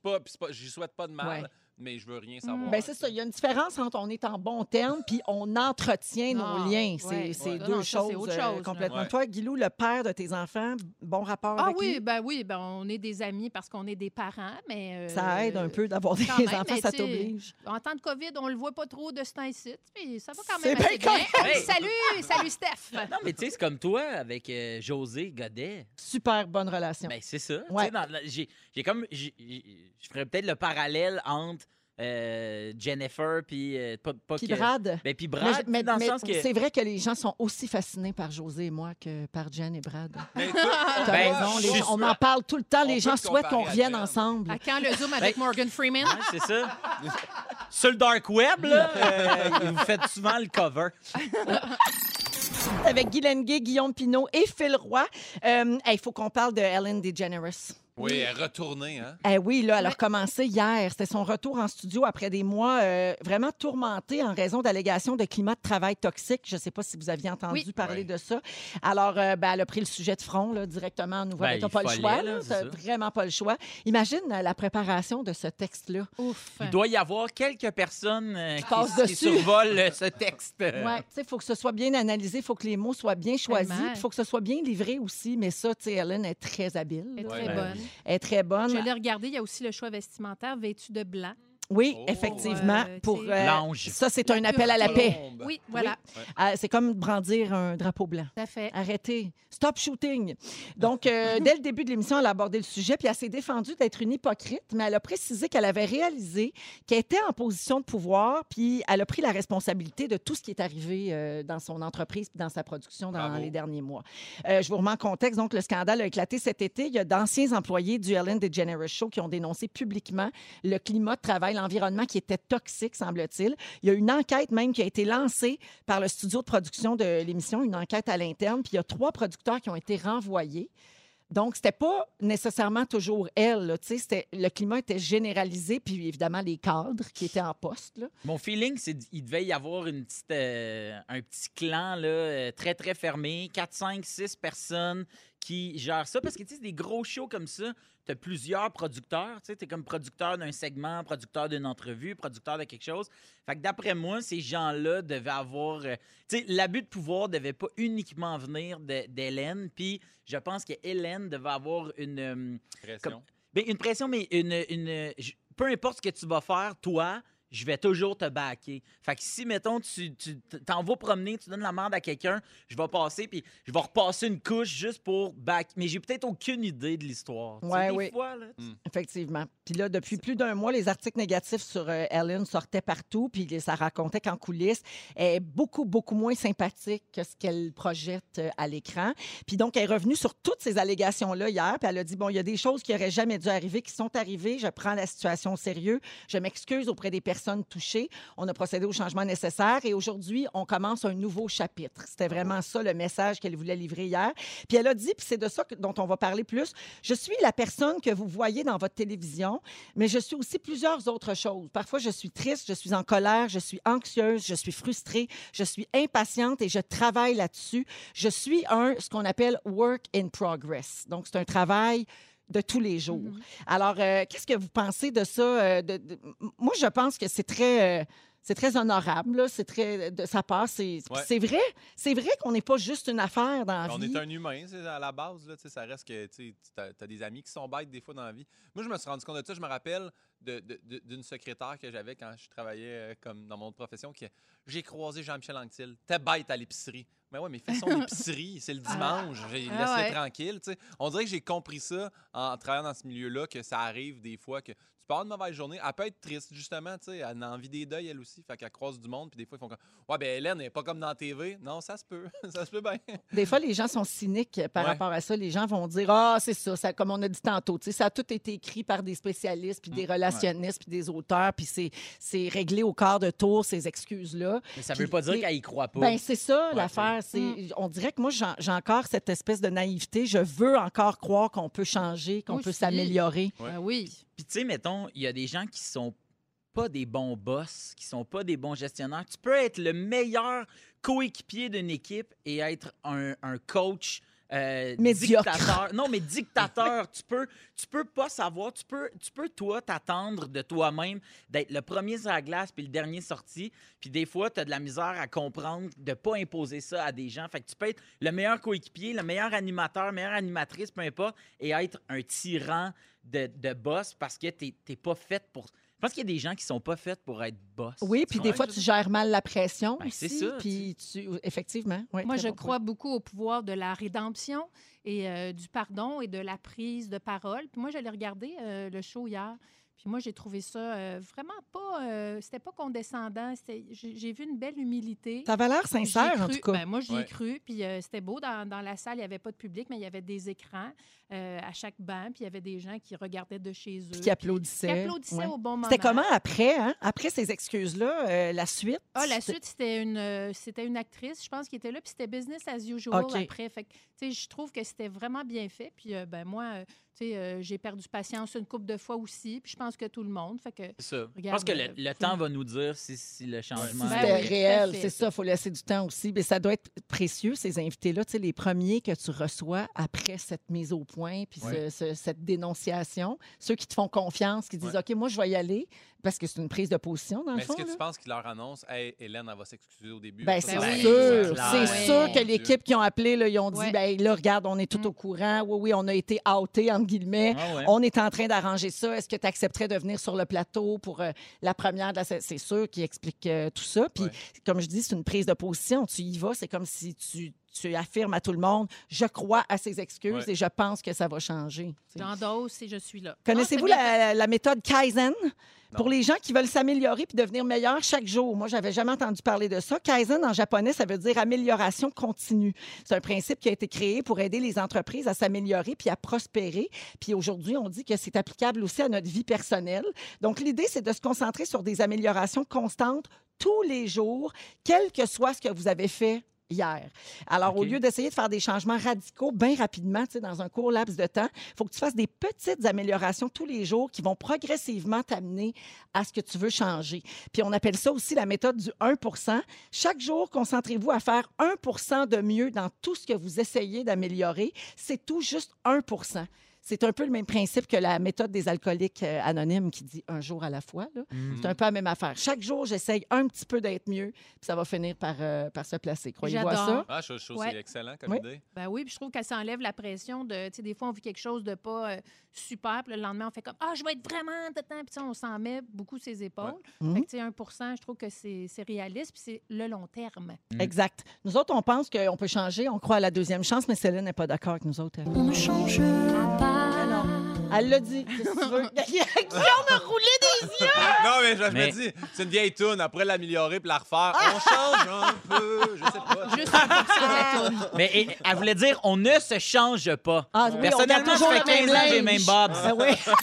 [0.51, 1.49] j'y souhaite pas de mal, Ouais.
[1.77, 2.69] Mais je veux rien savoir.
[2.69, 3.07] Ben c'est ça.
[3.10, 6.60] Il y a une différence entre on est en bon terme puis on entretient Non,
[6.65, 6.98] nos liens.
[7.00, 7.34] C'est ouais.
[7.34, 7.60] c'est Ouais.
[7.60, 8.62] deux Non, choses autre chose, là.
[8.63, 8.98] complètement.
[9.00, 9.07] Ouais.
[9.07, 12.00] Toi, Guilou, le père de tes enfants, bon rapport Ah avec oui, lui?
[12.00, 15.07] ben oui, ben on est des amis parce qu'on est des parents, mais.
[15.07, 17.53] euh, Ça aide un peu d'avoir des même, enfants, ça t'oblige.
[17.65, 20.41] En temps de COVID, on le voit pas trop de ce temps-ci, puis ça va
[20.48, 21.07] quand même assez bien bien.
[21.07, 21.29] correct.
[21.46, 22.91] Hey, salut, salut Steph.
[23.12, 25.86] Non, mais tu sais, c'est comme toi avec euh, José Godet.
[25.96, 27.07] Super bonne relation.
[27.07, 27.60] Ben, c'est ça.
[27.69, 29.05] Dans J'ai j'ai comme.
[29.12, 31.65] Je ferais peut-être le parallèle entre
[32.00, 33.75] euh, Jennifer puis.
[33.75, 35.00] euh, pas, pas Puis que- Brad.
[35.03, 36.31] Ben, puis Mais, Brad, mais- dans mais le sens que.
[36.39, 39.75] c'est vrai que les gens sont aussi fascinés par José et moi que par Jen
[39.75, 40.15] et Brad.
[40.36, 42.84] Mais T'as Ben, raison, les gens- on en parle tout le temps.
[42.84, 44.51] On les gens souhaitent qu'on à revienne ensemble.
[44.51, 46.05] À quand le Zoom avec Ben- Morgan Freeman?
[46.29, 46.77] C'est ça.
[47.72, 50.89] Sur le dark web, là, euh, vous faites souvent le cover.
[52.86, 55.05] Avec Guy Lenguet, Guillaume Pinot et Phil Roy.
[55.43, 57.74] Euh, hey, Il faut qu'on parle de Ellen DeGeneres.
[57.97, 59.17] Oui, elle est retournée, hein?
[59.27, 59.93] Eh oui, là, elle a Ouais.
[59.93, 60.89] recommencé hier.
[60.91, 65.25] C'était son retour en studio après des mois euh, vraiment tourmentés en raison d'allégations de
[65.25, 66.41] climat de travail toxique.
[66.45, 67.71] Je ne sais pas si vous aviez entendu Oui.
[67.73, 68.05] parler Oui.
[68.05, 68.39] de ça.
[68.83, 71.59] Alors, euh, ben, elle a pris le sujet de front là, directement en nouvelle.
[71.59, 72.21] Ben, Tu il pas le fallait, choix.
[72.21, 72.39] là, là.
[72.41, 72.77] c'est T'as ça.
[72.77, 73.57] vraiment pas le choix.
[73.85, 76.05] Imagine euh, la préparation de ce texte-là.
[76.19, 76.51] Ouf.
[76.61, 79.15] Il doit y avoir quelques personnes euh, qui, passent qui dessus.
[79.15, 80.55] survolent euh, ce texte.
[80.59, 82.93] Ouais, tu sais, il faut que ce soit bien analysé, il faut que les mots
[82.93, 83.91] soient bien choisis, Tellement.
[83.95, 85.35] il faut que ce soit bien livré aussi.
[85.35, 87.05] Mais ça, tu sais, Ellen est très habile.
[87.17, 87.29] Elle est là.
[87.29, 87.55] très Ouais.
[87.55, 87.77] bonne.
[88.06, 88.70] Est très bonne.
[88.70, 91.34] Je l'ai regardé, il y a aussi le choix vestimentaire vêtu de blanc.
[91.69, 92.05] Oui, Oh.
[92.07, 92.83] effectivement.
[92.88, 93.89] Euh, pour, L'ange.
[93.89, 95.19] ça, c'est un appel à la paix.
[95.45, 95.97] Oui, voilà,
[96.36, 98.25] Ah, c'est comme brandir un drapeau blanc.
[98.36, 98.71] tout à fait.
[98.73, 99.32] Arrêtez.
[99.49, 100.36] Stop shooting.
[100.75, 103.30] Donc, euh, dès le début de l'émission, elle a abordé le sujet, puis elle s'est
[103.30, 106.53] défendue d'être une hypocrite, mais elle a précisé qu'elle avait réalisé
[106.86, 110.41] qu'elle était en position de pouvoir, puis elle a pris la responsabilité de tout ce
[110.41, 113.41] qui est arrivé euh, dans son entreprise puis dans sa production dans Bravo.
[113.41, 114.03] les derniers mois.
[114.47, 115.38] Euh, je vous remets en contexte.
[115.39, 116.88] Donc, le scandale a éclaté cet été.
[116.88, 120.30] Il y a d'anciens employés du Ellen DeGeneres Show qui ont dénoncé publiquement
[120.63, 123.56] le climat de travail, l'environnement qui était toxique, semble-t-il.
[123.84, 126.96] Il y a une enquête même qui a été lancée par le studio de production
[126.96, 129.98] de l'émission, une enquête à l'interne, puis il y a trois producteurs qui ont été
[129.98, 130.70] renvoyés.
[131.30, 133.65] Donc, c'était pas nécessairement toujours elle.
[133.65, 133.76] là,
[134.32, 138.00] Le climat était généralisé, puis évidemment les cadres qui étaient en poste.
[138.24, 142.52] Mon feeling, c'est qu'il devait y avoir une petite, euh, un petit clan là, euh,
[142.54, 143.50] très, très fermé.
[143.54, 145.06] 4, 5, 6 personnes
[145.41, 146.22] qui gèrent ça.
[146.22, 147.74] Parce que, tu sais, des gros shows comme ça.
[148.08, 149.41] Tu as plusieurs producteurs.
[149.41, 153.10] Tu sais, es comme producteur d'un segment, producteur d'une entrevue, producteur de quelque chose.
[153.46, 155.82] Fait que d'après moi, ces gens-là devaient avoir...
[155.86, 155.96] euh,
[156.28, 159.70] tu sais, l'abus de pouvoir devait pas uniquement venir d'Hélène.
[159.76, 162.20] Puis je pense que Hélène devait avoir une...
[162.20, 163.24] euh, Pression.
[163.54, 167.22] ben, une pression, mais une, une, je- peu importe ce que tu vas faire, toi,
[167.51, 168.81] je vais toujours te backer.
[169.01, 170.13] Fait que si, mettons, tu
[170.65, 173.79] t'en vas promener, tu donnes la merde à quelqu'un, je vais passer, puis je vais
[173.79, 175.69] repasser une couche juste pour back.
[175.75, 177.63] Mais j'ai peut-être aucune idée de l'histoire.
[177.63, 178.10] Ouais, oui.
[178.12, 179.45] fois, là, tu- Effectivement.
[179.65, 183.47] Puis là, depuis plus d'un mois, les articles négatifs sur euh, Ellen sortaient partout, puis
[183.62, 184.81] ça racontait qu'en coulisses,
[185.15, 189.13] elle est beaucoup, beaucoup moins sympathique que ce qu'elle projette euh, à l'écran.
[189.45, 192.29] Puis donc, elle est revenue sur toutes ces allégations-là hier, puis elle a dit, bon,
[192.29, 194.93] il y a des choses qui auraient jamais dû arriver, qui sont arrivées, je prends
[194.93, 197.37] la situation au sérieux, je m'excuse auprès des personnes
[197.67, 202.04] touchées, on a procédé aux changements nécessaires, et aujourd'hui, on commence un nouveau chapitre.
[202.08, 204.32] C'était vraiment ça le message qu'elle voulait livrer hier.
[204.67, 207.13] Puis elle a dit, puis c'est de ça que- dont on va parler plus, je
[207.13, 209.62] suis la personne que vous voyez dans votre télévision,
[209.95, 211.69] mais je suis aussi plusieurs autres choses.
[211.71, 215.63] Parfois, je suis triste, je suis en colère, je suis anxieuse, je suis frustrée, je
[215.63, 217.86] suis impatiente et je travaille là-dessus.
[218.13, 221.06] Je suis un, ce qu'on appelle work in progress.
[221.08, 222.06] Donc, c'est un travail
[222.49, 223.21] de tous les jours.
[223.21, 223.39] Mhm.
[223.65, 225.41] Alors, euh, qu'est-ce que vous pensez de ça?
[225.41, 228.01] euh, de- de- m- Moi, je pense que c'est très...
[228.01, 228.05] euh,
[228.43, 229.49] C'est très honorable, là.
[229.49, 230.69] c'est très de sa part.
[230.69, 231.38] C'est Ouais.
[231.39, 231.60] vrai,
[231.97, 234.13] c'est vrai qu'on n'est pas juste une affaire dans la On vie.
[234.13, 235.45] est un humain, c'est à la base.
[235.49, 238.31] Là, ça reste que tu as, des amis qui sont bêtes des fois dans la
[238.31, 238.47] vie.
[238.73, 239.53] Moi, je me suis rendu compte de ça.
[239.53, 240.10] Je me rappelle
[240.41, 244.26] d'une secrétaire que j'avais quand je travaillais euh, comme dans mon autre profession qui
[244.65, 245.95] j'ai croisé Jean-Michel Anctil.
[246.06, 247.08] T'es bête à l'épicerie.
[247.32, 249.38] Mais ouais, mais fais son épicerie, c'est le dimanche.
[249.43, 250.12] Ah Laisse-le ouais.
[250.12, 250.62] tranquille.
[251.00, 254.38] On dirait que j'ai compris ça en travaillant dans ce milieu-là, que ça arrive des
[254.38, 255.80] fois que tu peux avoir une mauvaise journée.
[255.82, 256.97] Elle peut être triste, justement.
[256.97, 257.17] tu sais.
[257.19, 258.43] Elle a envie des deuils, elle aussi.
[258.43, 259.30] Fait qu'elle croise du monde.
[259.32, 259.78] Puis des fois, ils font comme
[260.10, 261.58] Ouais, ben Hélène, elle n'est pas comme dans la TV.
[261.62, 262.28] Non, ça se peut.
[262.54, 262.97] ça se peut bien.
[263.32, 264.89] Des fois, les gens sont cyniques par Ouais.
[264.91, 265.36] rapport à ça.
[265.38, 267.78] Les gens vont dire Ah, c'est ça, ça, comme on a dit tantôt.
[267.78, 271.09] tu sais, Ça a tout été écrit par des spécialistes, puis des Mm, puis des
[271.09, 274.61] auteurs, puis c'est- c'est réglé au quart de tour, ces excuses-là.
[274.75, 275.99] Mais ça Puis- veut pas dire qu'elle y croit pas.
[275.99, 277.19] Ben, c'est ça Ouais, l'affaire.
[277.21, 277.69] C'est, Mm.
[277.77, 280.25] On dirait que moi, j'ai encore cette espèce de naïveté.
[280.25, 283.51] Je veux encore croire qu'on peut changer, qu'on peut s'améliorer.
[283.59, 283.71] Ouais.
[283.71, 284.11] Ben oui.
[284.35, 286.13] Puis tu sais, mettons, il y a des gens qui sont
[286.73, 289.25] pas des bons boss, qui sont pas des bons gestionnaires.
[289.29, 290.65] Tu peux être le meilleur
[291.01, 294.21] coéquipier d'une équipe et être un, un coach
[294.53, 295.89] euh, dictateur.
[295.93, 297.10] Non, mais dictateur.
[297.12, 298.73] tu peux, tu peux pas savoir.
[298.73, 302.83] Tu peux, tu peux toi t'attendre de toi-même d'être le premier sur la glace puis
[302.83, 303.71] le dernier sorti.
[303.99, 307.12] Puis des fois, tu as de la misère à comprendre de pas imposer ça à
[307.12, 307.47] des gens.
[307.49, 311.36] Fait que tu peux être le meilleur coéquipier, le meilleur animateur, meilleure animatrice, peu importe,
[311.60, 312.91] et être un tyran
[313.23, 315.65] de, de boss parce que tu n'es pas fait pour.
[315.97, 317.95] Je pense qu'il y a des gens qui sont pas faits pour être boss.
[318.01, 320.39] Oui, puis des fois, tu gères mal la pression Ben, c'est aussi.
[320.39, 321.27] ça, Puis tu...
[321.41, 322.03] effectivement.
[322.13, 324.69] Moi, je bon crois beaucoup au pouvoir de la rédemption
[325.03, 327.67] et euh, du pardon et de la prise de parole.
[327.71, 329.55] Puis moi, j'allais regarder euh, le show hier.
[329.97, 332.03] Puis moi, j'ai trouvé ça euh, vraiment pas...
[332.03, 333.53] euh, c'était pas condescendant.
[333.89, 335.43] J'ai vu une belle humilité.
[335.45, 336.71] Ça avait l'air sincère, en tout cas.
[336.73, 337.25] Ben, moi, j'y ai Ouais.
[337.25, 337.60] cru.
[337.65, 338.39] Puis euh, c'était beau.
[338.39, 340.49] Dans, dans la salle, il n'y avait pas de public, mais il y avait des
[340.51, 340.91] écrans
[341.33, 342.25] euh, à chaque banc.
[342.33, 344.01] Puis il y avait des gens qui regardaient de chez eux.
[344.12, 345.01] Puis qui Qui applaudissait.
[345.01, 345.45] applaudissaient Ouais.
[345.47, 345.89] au bon moment.
[345.89, 346.93] C'était comment après, hein?
[347.01, 348.99] Après ces excuses-là, euh, la suite?
[349.15, 352.10] Ah, la suite, c'était une, euh, c'était une actrice, je pense, qui était là, puis
[352.12, 353.67] c'était business as usual après.
[353.69, 355.91] Fait que, tu sais, je trouve que c'était vraiment bien fait.
[355.95, 356.83] Puis, euh, ben moi,
[357.21, 359.95] euh, tu sais, euh, j'ai perdu patience une couple de fois aussi, puis je pense
[359.97, 360.60] que tout le monde.
[360.62, 361.27] Fait que, C'est ça.
[361.36, 364.06] Je pense que le, euh, le faut- temps va nous dire si, si le changement.
[364.06, 366.32] Ben C'était oui, réel, c'est ça, il faut laisser du temps aussi.
[366.34, 370.38] Mais ça doit être précieux, ces invités-là, tu sais, les premiers que tu reçois après
[370.38, 371.89] cette mise au point, puis ce- Ouais.
[371.89, 373.38] ce- cette dénonciation.
[373.60, 374.99] Ceux qui te font confiance, qui disent Ouais.
[374.99, 375.88] OK, moi, je vais y aller,
[376.27, 377.75] parce que c'est une prise de position, dans le Mais est-ce fond.
[377.75, 377.87] que là?
[377.91, 380.99] tu penses qu'il leur annonce Hey, Hélène, elle va s'excuser au début Ben, c'est oui.
[380.99, 381.45] sûr.
[381.47, 381.87] c'est clair.
[382.05, 383.91] sûr que l'équipe qui ont appelé, là, ils ont dit Ouais.
[383.91, 385.05] ben là, regarde, on est tout Mm.
[385.05, 385.61] au courant.
[385.65, 387.55] Oui, oui, on a été outés, entre guillemets.
[387.57, 387.83] Ah ouais.
[387.87, 389.15] On est en train d'arranger ça.
[389.15, 392.23] Est-ce que tu accepterais de venir sur le plateau pour euh, la première de la
[392.25, 394.09] C'est sûr qu'il explique euh, tout ça.
[394.13, 394.31] Puis, Ouais.
[394.65, 396.05] comme je dis, c'est une prise de position.
[396.05, 399.63] Tu y vas, c'est comme si tu, tu affirmes à tout le monde je crois
[399.69, 400.51] à ses excuses Ouais.
[400.51, 401.93] et je pense que ça va changer.
[402.15, 403.35] J'endosse et je suis là.
[403.45, 405.33] Connaissez-vous Ah, la, la méthode Kaizen?
[405.95, 408.57] Pour les gens qui veulent s'améliorer puis devenir meilleurs chaque jour.
[408.57, 409.97] Moi, j'avais jamais entendu parler de ça.
[410.01, 412.73] Kaizen, en japonais, ça veut dire amélioration continue.
[413.05, 416.17] C'est un principe qui a été créé pour aider les entreprises à s'améliorer puis à
[416.17, 416.89] prospérer.
[417.21, 420.03] Puis aujourd'hui, on dit que c'est applicable aussi à notre vie personnelle.
[420.41, 424.51] Donc, l'idée, c'est de se concentrer sur des améliorations constantes tous les jours,
[424.83, 427.10] quel que soit ce que vous avez fait hier.
[427.47, 431.17] Alors, au lieu d'essayer de faire des changements radicaux bien rapidement, dans un court laps
[431.17, 434.36] de temps, il faut que tu fasses des petites améliorations tous les jours qui vont
[434.36, 435.73] progressivement t'amener
[436.13, 437.21] à ce que tu veux changer.
[437.51, 442.27] Puis on appelle ça aussi la méthode du 1% Chaque jour, concentrez-vous à faire 1%
[442.27, 444.73] de mieux dans tout ce que vous essayez d'améliorer.
[444.95, 446.01] C'est tout juste 1
[446.88, 450.23] c'est un peu le même principe que la méthode des alcooliques euh, anonymes qui dit
[450.28, 451.08] un jour à la fois.
[451.13, 451.21] là.
[451.32, 451.56] Mm.
[451.62, 452.34] C'est un peu la même affaire.
[452.38, 455.86] Chaque jour, j'essaye un petit peu d'être mieux, puis ça va finir par, euh, par
[455.86, 456.32] se placer.
[456.32, 456.86] Croyez-vous à ça?
[456.86, 457.06] J'adore.
[457.10, 457.71] Ah, je, je trouve que Ouais.
[457.71, 458.38] c'est excellent comme Oui.
[458.38, 458.62] idée.
[458.76, 461.12] Ben oui, puis je trouve qu'elle s'enlève la pression de, tu sais, des fois, on
[461.12, 462.17] vit quelque chose de pas euh,
[462.54, 465.34] super, puis le lendemain, on fait comme, ah, je vais être vraiment, tatan, puis on
[465.34, 466.73] s'en met beaucoup ses épaules.
[467.02, 467.15] Mhm.
[467.15, 470.08] Fait que, tu sais, 1% je trouve que c'est c'est réaliste, puis c'est le long
[470.08, 470.54] terme.
[470.73, 470.82] Mm.
[470.82, 471.23] Exact.
[471.43, 474.23] Nous autres, on pense qu'on peut changer, on croit à la deuxième chance, mais Céline
[474.26, 475.19] n'est pas d'accord avec nous autres.
[475.19, 475.28] elle.
[475.30, 476.76] On ne changera pas.
[477.73, 478.25] Elle l'a dit.
[478.25, 478.82] Qu'est-ce que tu veux?
[479.08, 480.91] Guillaume a roulé des yeux!
[481.23, 483.01] non, mais je, je Mais- me dis, c'est une vieille toune.
[483.01, 485.82] Après l'améliorer puis la refaire, on change un peu.
[485.95, 486.56] Je sais pas.
[486.58, 487.89] Juste 1 de la toune.
[487.95, 490.47] Mais et- elle voulait dire on ne se change pas.
[490.53, 492.25] Ah, oui, on garde Personnellement, toujours le fais même 15 ans que j'ai linge.
[492.25, 492.77] même bobs.
[492.86, 493.34] Ah oui.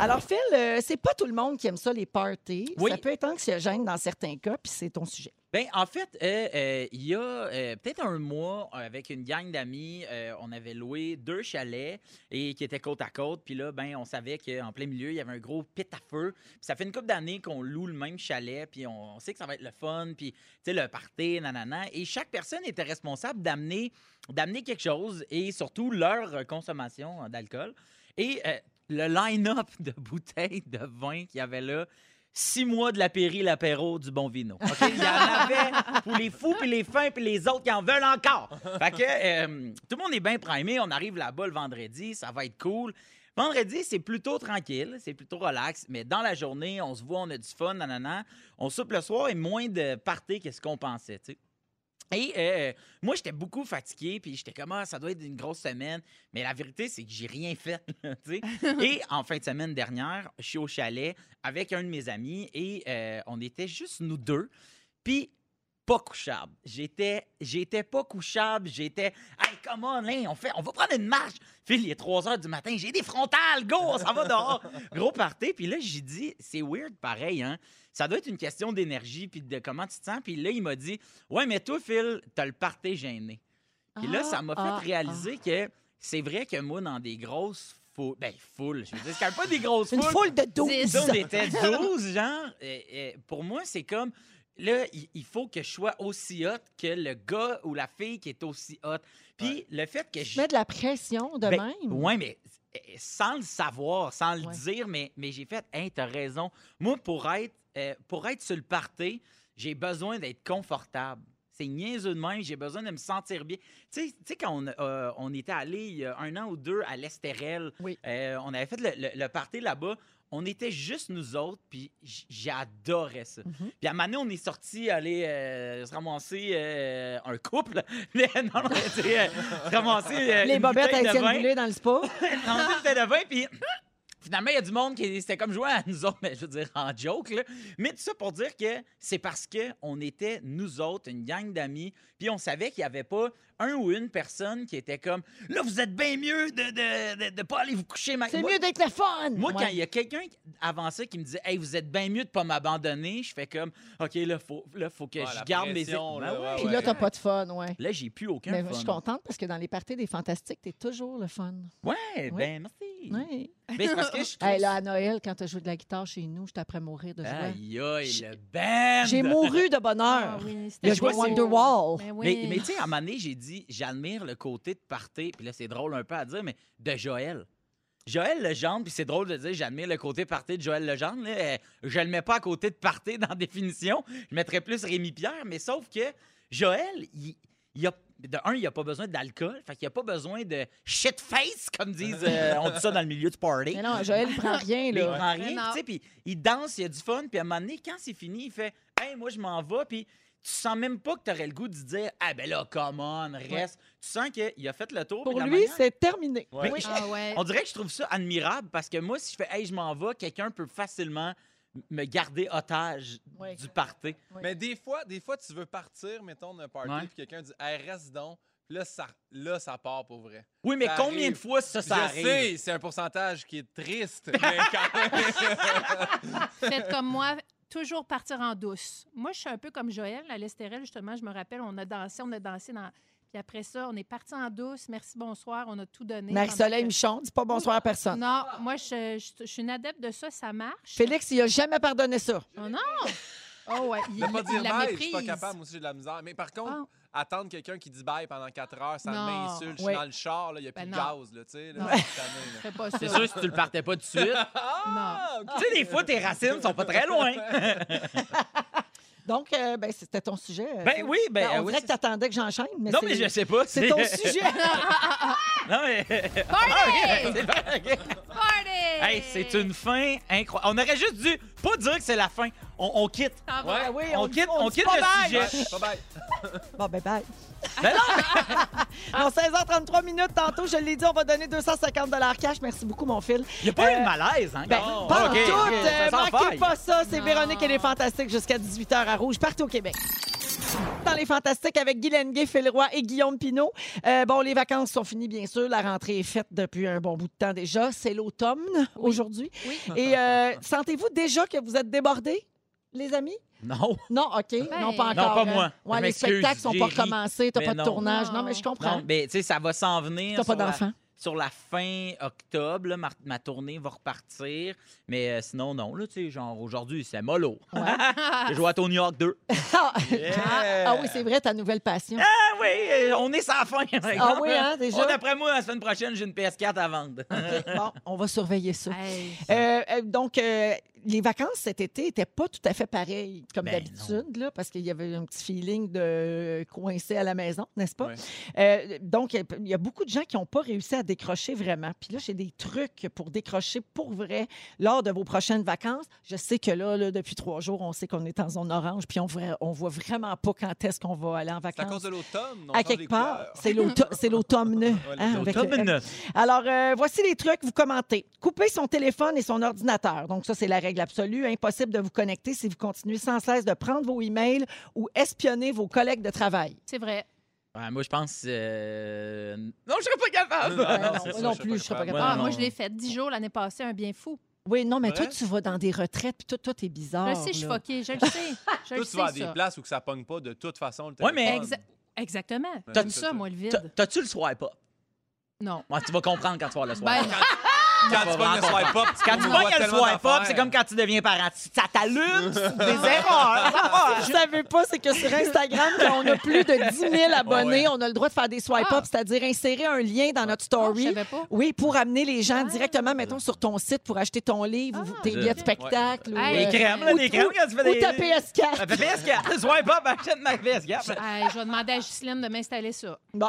[0.00, 2.72] Alors, Phil, euh, c'est pas tout le monde qui aime ça, les parties.
[2.78, 2.90] Oui.
[2.90, 5.32] Ça peut être anxiogène dans certains cas, puis c'est ton sujet.
[5.54, 9.52] Ben, en fait, euh, euh, il y a euh, peut-être un mois, avec une gang
[9.52, 10.04] d'amis,
[10.40, 12.00] on avait loué deux chalets
[12.32, 13.42] et qui étaient côte à côte.
[13.44, 15.98] Puis là, ben, on savait qu'en plein milieu, il y avait un gros pit à
[16.10, 16.34] feu.
[16.34, 18.68] Puis ça fait une couple d'années qu'on loue le même chalet.
[18.68, 20.14] Puis on, sait que ça va être le fun.
[20.16, 21.84] Puis, tu sais, le party, nanana.
[21.92, 23.92] Et chaque personne était responsable d'amener
[24.30, 27.74] d'amener quelque chose et surtout leur consommation d'alcool.
[28.16, 28.42] Et
[28.88, 31.86] le line-up de bouteilles de vin qu'il y avait là,
[32.34, 34.56] six mois de l'apéri, l'apéro, du bon vino.
[34.60, 34.88] OK?
[34.88, 37.82] Il y en avait pour les fous, puis les fins, puis les autres qui en
[37.82, 38.50] veulent encore.
[38.80, 40.80] Fait que euh, tout le monde est bien primé.
[40.80, 42.92] On arrive là-bas le vendredi, ça va être cool.
[43.36, 47.30] Vendredi, c'est plutôt tranquille, c'est plutôt relax, mais dans la journée, on se voit, on
[47.30, 48.24] a du fun, nanana.
[48.58, 51.38] On soupe le soir et moins de party que ce qu'on pensait, tu sais.
[52.12, 55.60] Et euh, moi, j'étais beaucoup fatigué, puis j'étais comme, ah, ça doit être une grosse
[55.60, 56.00] semaine.
[56.32, 57.82] Mais la vérité, c'est que j'ai rien fait.
[58.80, 62.48] et en fin de semaine dernière, je suis au chalet avec un de mes amis
[62.54, 64.48] et euh, on était juste nous deux.
[65.02, 65.30] Puis
[65.86, 66.52] pas couchable.
[66.64, 68.68] J'étais, j'étais pas couchable.
[68.68, 69.06] J'étais,
[69.38, 71.36] hey, come on, hein, on, fait, on va prendre une marche.
[71.64, 72.74] Phil, il est 3 heures du matin.
[72.76, 74.62] J'ai des frontales, go, on s'en va dehors.
[74.92, 75.52] Gros party.
[75.54, 77.58] Puis là, j'ai dit, c'est weird pareil, hein.
[77.92, 80.18] Ça doit être une question d'énergie puis de comment tu te sens.
[80.24, 80.98] Puis là, il m'a dit,
[81.30, 83.40] ouais, mais toi, Phil, t'as le party gêné.
[83.96, 85.70] Puis là, ça m'a fait ah, réaliser que
[86.00, 89.30] c'est vrai que moi, dans des grosses foules, ben, foules, je veux dire, c'est quand
[89.30, 90.10] même pas des grosses Une foules.
[90.10, 90.68] foule de 12.
[90.68, 90.88] Dix.
[90.88, 92.50] Ça, on était 12, genre.
[93.28, 94.10] Pour moi, c'est comme.
[94.56, 98.28] Là, il- faut que je sois aussi hot que le gars ou la fille qui
[98.28, 98.98] est aussi hot.
[99.36, 100.40] Puis le fait que Tu je.
[100.40, 101.92] mets de la pression de Ben, même?
[101.92, 102.38] Ouais, mais
[102.76, 104.54] euh, sans le savoir, sans le Ouais.
[104.54, 106.50] dire, mais, mais j'ai fait, hein, t'as raison.
[106.78, 109.20] Moi, pour être, euh, pour être sur le party,
[109.56, 111.22] j'ai besoin d'être confortable.
[111.56, 113.56] C'est niaiseux de même, j'ai besoin de me sentir bien.
[113.92, 116.46] Tu sais- tu sais, quand on, euh, on était allé il y a un an
[116.46, 117.96] ou deux à l'Estérel, Oui.
[118.06, 119.96] euh, on avait fait le, le- le party là-bas.
[120.30, 121.92] On était juste nous autres, puis
[122.28, 123.42] j'adorais ça.
[123.44, 123.70] Mhm.
[123.80, 127.82] Puis à un moment donné, on est sorti aller euh, se ramasser euh, un couple.
[128.14, 129.28] Mais non, non, tu sais, euh,
[129.70, 131.22] se ramasser euh, Les bobettes de Étienne.
[131.36, 132.00] Boulay dans le spa.
[132.46, 133.46] Non, une bouteille de vin, puis
[134.24, 136.40] finalement, il y a du monde qui c'était comme jouer à nous autres, mais je
[136.40, 137.42] veux dire en joke, là.
[137.78, 141.92] Mais tout ça pour dire que c'est parce qu'on était nous autres, une gang d'amis,
[142.18, 143.28] puis on savait qu'il n'y avait pas
[143.60, 147.36] un ou une personne qui était comme là, vous êtes bien mieux de ne de,
[147.36, 148.16] de pas aller vous coucher.
[148.16, 149.30] ma- C'est mieux d'être le fun.
[149.30, 149.62] moi, Ouais.
[149.64, 152.08] quand il y a quelqu'un qui- avant ça qui me disait Hey, vous êtes bien
[152.08, 155.44] mieux de pas m'abandonner, je fais comme OK, là, faut, là, faut que Ouais, je
[155.44, 155.84] garde mes.
[155.84, 156.46] pression, Ben là, ouais.
[156.48, 157.76] ouais, Puis là, t'as pas de fun, ouais.
[157.78, 158.68] Là, j'ai plus aucun Mais fun.
[158.70, 161.54] je suis contente parce que dans les parties des Fantastiques, t'es toujours le fun.
[161.84, 162.93] Ouais, ben merci.
[163.12, 163.50] Ouais.
[163.78, 165.76] Mais c'est parce que je trouve Hey, là, à Noël, quand t'as joué de la
[165.76, 167.32] guitare chez nous, j'étais après mourir de joie.
[167.32, 169.06] Aïe, aïe, le band!
[169.06, 170.40] J'ai mouru de Ah bonheur.
[170.44, 171.12] oui, Il a c'était joué.
[171.14, 171.98] Wonderwall.
[171.98, 172.38] Mais oui.
[172.42, 175.32] Mais, mais tu sais, à un moment donné, j'ai dit, j'admire le côté de party,
[175.36, 177.46] puis là, c'est drôle un peu à dire, mais de Joël.
[178.06, 181.22] Joël Legendre, puis c'est drôle de dire, j'admire le côté party de Joël Legendre.
[181.22, 184.04] Là, euh, je le mets pas à côté de party dans la définition.
[184.30, 186.00] Je mettrais plus Rémi Pierre, mais sauf que
[186.50, 187.34] Joël, il,
[187.74, 187.92] il a,
[188.28, 191.68] de un, il a pas besoin d'alcool, fait qu'il a pas besoin de shit face,
[191.78, 193.74] comme disent, euh, on dit ça dans le milieu du party.
[193.76, 195.16] Mais non, Joël, il prend rien, Mais il là.
[195.16, 197.44] prend rien, tu sais, puis il danse, il y a du fun, puis à un
[197.44, 200.76] moment donné, quand c'est fini, il fait Hey, moi, je m'en vais, puis tu sens
[200.76, 203.78] même pas que tu aurais le goût de dire Ah, ben là, come on, reste.
[204.00, 205.24] Tu sens qu'il a fait le tour.
[205.24, 206.46] Pour la lui, manière- c'est terminé.
[206.52, 206.70] Ouais.
[206.86, 207.32] Ah ouais.
[207.38, 209.72] On dirait que je trouve ça admirable parce que moi, si je fais Hey, je
[209.74, 211.32] m'en vais, quelqu'un peut facilement
[211.90, 213.56] me garder otage Ouais.
[213.56, 214.14] du party.
[214.42, 217.06] Mais des fois, des fois, tu veux partir, mettons, d'un party, Ouais.
[217.06, 218.38] puis quelqu'un dit hey, reste donc.
[218.66, 220.46] Puis là ça, là, ça part pour vrai.
[220.62, 221.32] Oui, mais Ça combien arrive.
[221.32, 222.24] de fois ça, ça je arrive?
[222.26, 226.48] sais, c'est un pourcentage qui est triste, mais quand même.
[226.60, 227.36] Faites comme moi,
[227.68, 229.06] toujours partir en douce.
[229.14, 230.24] Moi, je suis un peu comme Joël.
[230.30, 232.90] À l'Estérel, justement, je me rappelle, on a dansé, on a dansé dans.
[233.34, 234.88] Puis après ça, on est parti en douce.
[234.88, 235.64] Merci, bonsoir.
[235.66, 236.32] On a tout donné.
[236.32, 238.20] Marie-Soleil que- Michon, dis pas bonsoir à personne.
[238.20, 240.30] Non, moi, je, je- je suis une adepte de ça.
[240.30, 240.76] Ça marche.
[240.84, 242.40] Félix, il a jamais pardonné ça.
[242.56, 242.78] Oh non!
[243.66, 245.72] Oh ouais, il, Ne pas il dire la bye, je suis pas capable, moi aussi
[245.72, 246.20] j'ai de la misère.
[246.22, 247.20] Mais par contre, Ah.
[247.22, 249.24] attendre quelqu'un qui dit bye pendant 4 heures, ça Non.
[249.26, 249.78] m'insulte.
[249.78, 251.18] Je suis dans le char, il n'y a plus Ben de non.
[251.18, 251.72] gaz, là, tu sais.
[251.72, 251.88] là, Non.
[251.88, 252.90] là.
[253.00, 254.30] C'est sûr, si tu le partais pas tout de suite.
[254.54, 255.48] Ah, ok.
[255.56, 257.32] tu sais, des fois, tes racines sont pas très loin.
[259.26, 260.66] Donc, euh, ben, c'était ton sujet.
[260.78, 263.26] euh, Ben oui, ben, on oui, dirait que t'attendais que j'enchaîne, mais non, mais je
[263.28, 263.62] sais pas.
[263.66, 264.40] c'est ton sujet.
[265.66, 266.04] Non, mais.
[266.04, 267.38] Party!
[267.48, 268.34] Ah.
[268.34, 269.00] Party!
[269.00, 270.68] Hey, c'est une fin incroyable.
[270.78, 272.48] On aurait juste dû pas dire que c'est la fin.
[272.78, 273.32] On, on quitte.
[273.46, 273.64] Va.
[273.64, 273.80] Ouais.
[273.86, 275.48] Ah oui, On dit- quitte, on dit quitte pas le bye.
[275.48, 275.58] sujet.
[275.72, 275.98] Ouais, bye-bye.
[276.78, 277.22] Bon, ben bye.
[277.82, 282.56] Ben non, Non, 16h33 minutes tantôt, je l'ai dit, on va donner 250 cash.
[282.62, 283.44] Merci beaucoup, mon fil.
[283.60, 284.64] il n'y a pas eu Euh, de malaise, hein?
[284.68, 285.06] Ben, Non.
[285.06, 285.52] pas en Ok, tout.
[285.52, 286.58] ok, euh, ça manquez faille.
[286.58, 287.02] pas ça.
[287.08, 287.20] C'est.
[287.20, 289.94] Véronique et les Fantastiques jusqu'à 18h à Rouge, partout au Québec.
[291.06, 293.72] Dans les Fantastiques avec Guy Lenguet, Phil Roy et Guillaume Pinault.
[294.06, 295.68] Euh, bon, les vacances sont finies, bien sûr.
[295.68, 297.90] La rentrée est faite depuis un bon bout de temps déjà.
[297.92, 298.58] C'est l'automne
[298.96, 299.50] aujourd'hui.
[299.66, 299.78] Oui.
[299.96, 302.46] Et euh, sentez-vous déjà que vous êtes débordés,
[302.94, 303.36] les amis?
[303.62, 303.96] Non.
[304.10, 304.44] Non, OK.
[304.50, 305.34] Ben, non, pas Non, encore.
[305.34, 305.54] pas hein.
[305.54, 305.72] moi.
[305.84, 307.50] Ouais, Je les spectacles sont pas recommencés.
[307.52, 307.84] T'as pas de non.
[307.84, 308.26] tournage.
[308.28, 308.42] Non, Non.
[308.44, 308.96] mais je comprends.
[308.98, 310.32] Non, mais tu sais, ça va s'en venir.
[310.36, 310.92] T'as pas sur la- d'enfant?
[311.16, 314.74] Sur la fin octobre, là, ma, ma tournée va repartir.
[315.08, 315.94] Mais euh, sinon, non.
[315.94, 317.58] Là, tu sais, genre, aujourd'hui, c'est mollo.
[318.48, 319.38] J'ai joué à Tony Hawk 2.
[319.72, 320.90] Ah, Yeah.
[320.90, 322.18] ah oui, c'est vrai, ta nouvelle passion.
[322.20, 323.84] Ah oui, euh, on est sans fin.
[324.18, 324.98] Ah oui, hein, déjà?
[325.02, 327.22] Oh, D'après moi, la semaine prochaine, j'ai une PS4 à vendre.
[327.76, 328.90] Bon, on va surveiller ça.
[328.90, 329.32] Hey.
[329.50, 333.64] Euh, euh, donc, euh, les vacances cet été n'étaient pas tout à fait pareilles comme
[333.66, 337.66] Ben d'habitude, là, parce qu'il y avait un petit feeling de coincé à la maison,
[337.76, 338.06] n'est-ce pas?
[338.08, 338.14] Ouais.
[338.58, 341.92] Euh, donc, il y a beaucoup de gens qui n'ont pas réussi à décrocher vraiment.
[342.00, 344.46] Puis là, j'ai des trucs pour décrocher pour vrai
[344.78, 346.06] lors de vos prochaines vacances.
[346.24, 349.04] Je sais que là, là, depuis trois jours, on sait qu'on est en zone orange,
[349.08, 351.84] puis on voit, on voit vraiment pas quand est-ce qu'on va aller en C'est à
[351.84, 351.92] vacances.
[351.92, 352.70] cause de l'automne.
[352.72, 354.82] À quelque part, c'est l'auto- c'est l'automne.
[354.84, 355.44] hein.
[355.46, 356.00] M.
[356.34, 358.26] Alors, euh, voici les trucs, vous commentez.
[358.40, 360.26] Couper son téléphone et son ordinateur.
[360.28, 361.46] Donc, ça, c'est la règle absolue.
[361.46, 365.72] Impossible de vous connecter si vous continuez sans cesse de prendre vos emails ou espionner
[365.72, 366.76] vos collègues de travail.
[366.86, 367.24] C'est vrai.
[367.76, 368.42] Ouais, moi, je pense.
[368.46, 370.74] euh, Non, je serais pas capable.
[370.76, 372.24] Non, Ouais, non, c'est moi ça, non je plus, pas je serais pas capable.
[372.30, 372.42] Ah, non.
[372.42, 374.38] moi, je l'ai fait 10 jours l'année passée, un bien fou.
[374.68, 377.28] Oui, non, mais toi, tu vas dans des retraites, puis toi, toi, t'es bizarre.
[377.34, 377.74] je sais, je suis là.
[377.74, 378.28] foquée, je le sais.
[378.84, 379.52] Je Toi, le tu vas à sais, des ça.
[379.52, 381.10] places où que ça pogne pas de toute façon.
[381.10, 381.68] Le Ouais, mais- téléphone.
[381.68, 381.80] Exa-
[382.22, 382.68] Exactement.
[382.86, 383.92] T'as- J'aime ça, moi, le T'as- vide.
[383.94, 384.70] T'as-tu le swipe up?
[385.60, 385.84] Non.
[385.90, 387.32] Ouais, tu vas comprendre quand tu vas le swipe Ben, up.
[388.10, 390.24] Quand tu pognes le swipe up, Quand tu vois vois qu'il y a le swipe
[390.26, 391.48] up, c'est comme quand tu deviens parent.
[391.74, 393.72] Ça t'allume c'est des erreurs.
[394.26, 397.86] Je savais pas, c'est que sur Instagram, quand on a plus de 10 000 abonnés,
[397.88, 399.02] on a le droit de faire des swipe-up, Ah.
[399.10, 401.04] c'est-à-dire insérer un lien dans notre Oh, je story.
[401.04, 401.42] savais pas.
[401.50, 402.70] Oui, pour amener les gens Ah.
[402.70, 406.30] directement, mettons, sur ton site pour acheter ton livre ou Ah, tes billets de spectacle.
[406.32, 407.98] ou, euh, Des crèmes, là, ou- des crèmes quand tu fais ou des.
[408.00, 408.78] ta PS4.
[408.80, 409.58] Ah, PS4.
[409.60, 411.10] Swipe up, achète ma PS4.
[411.10, 413.18] Hey, je vais demander à Ghislaine de m'installer ça.
[413.32, 413.48] Bon.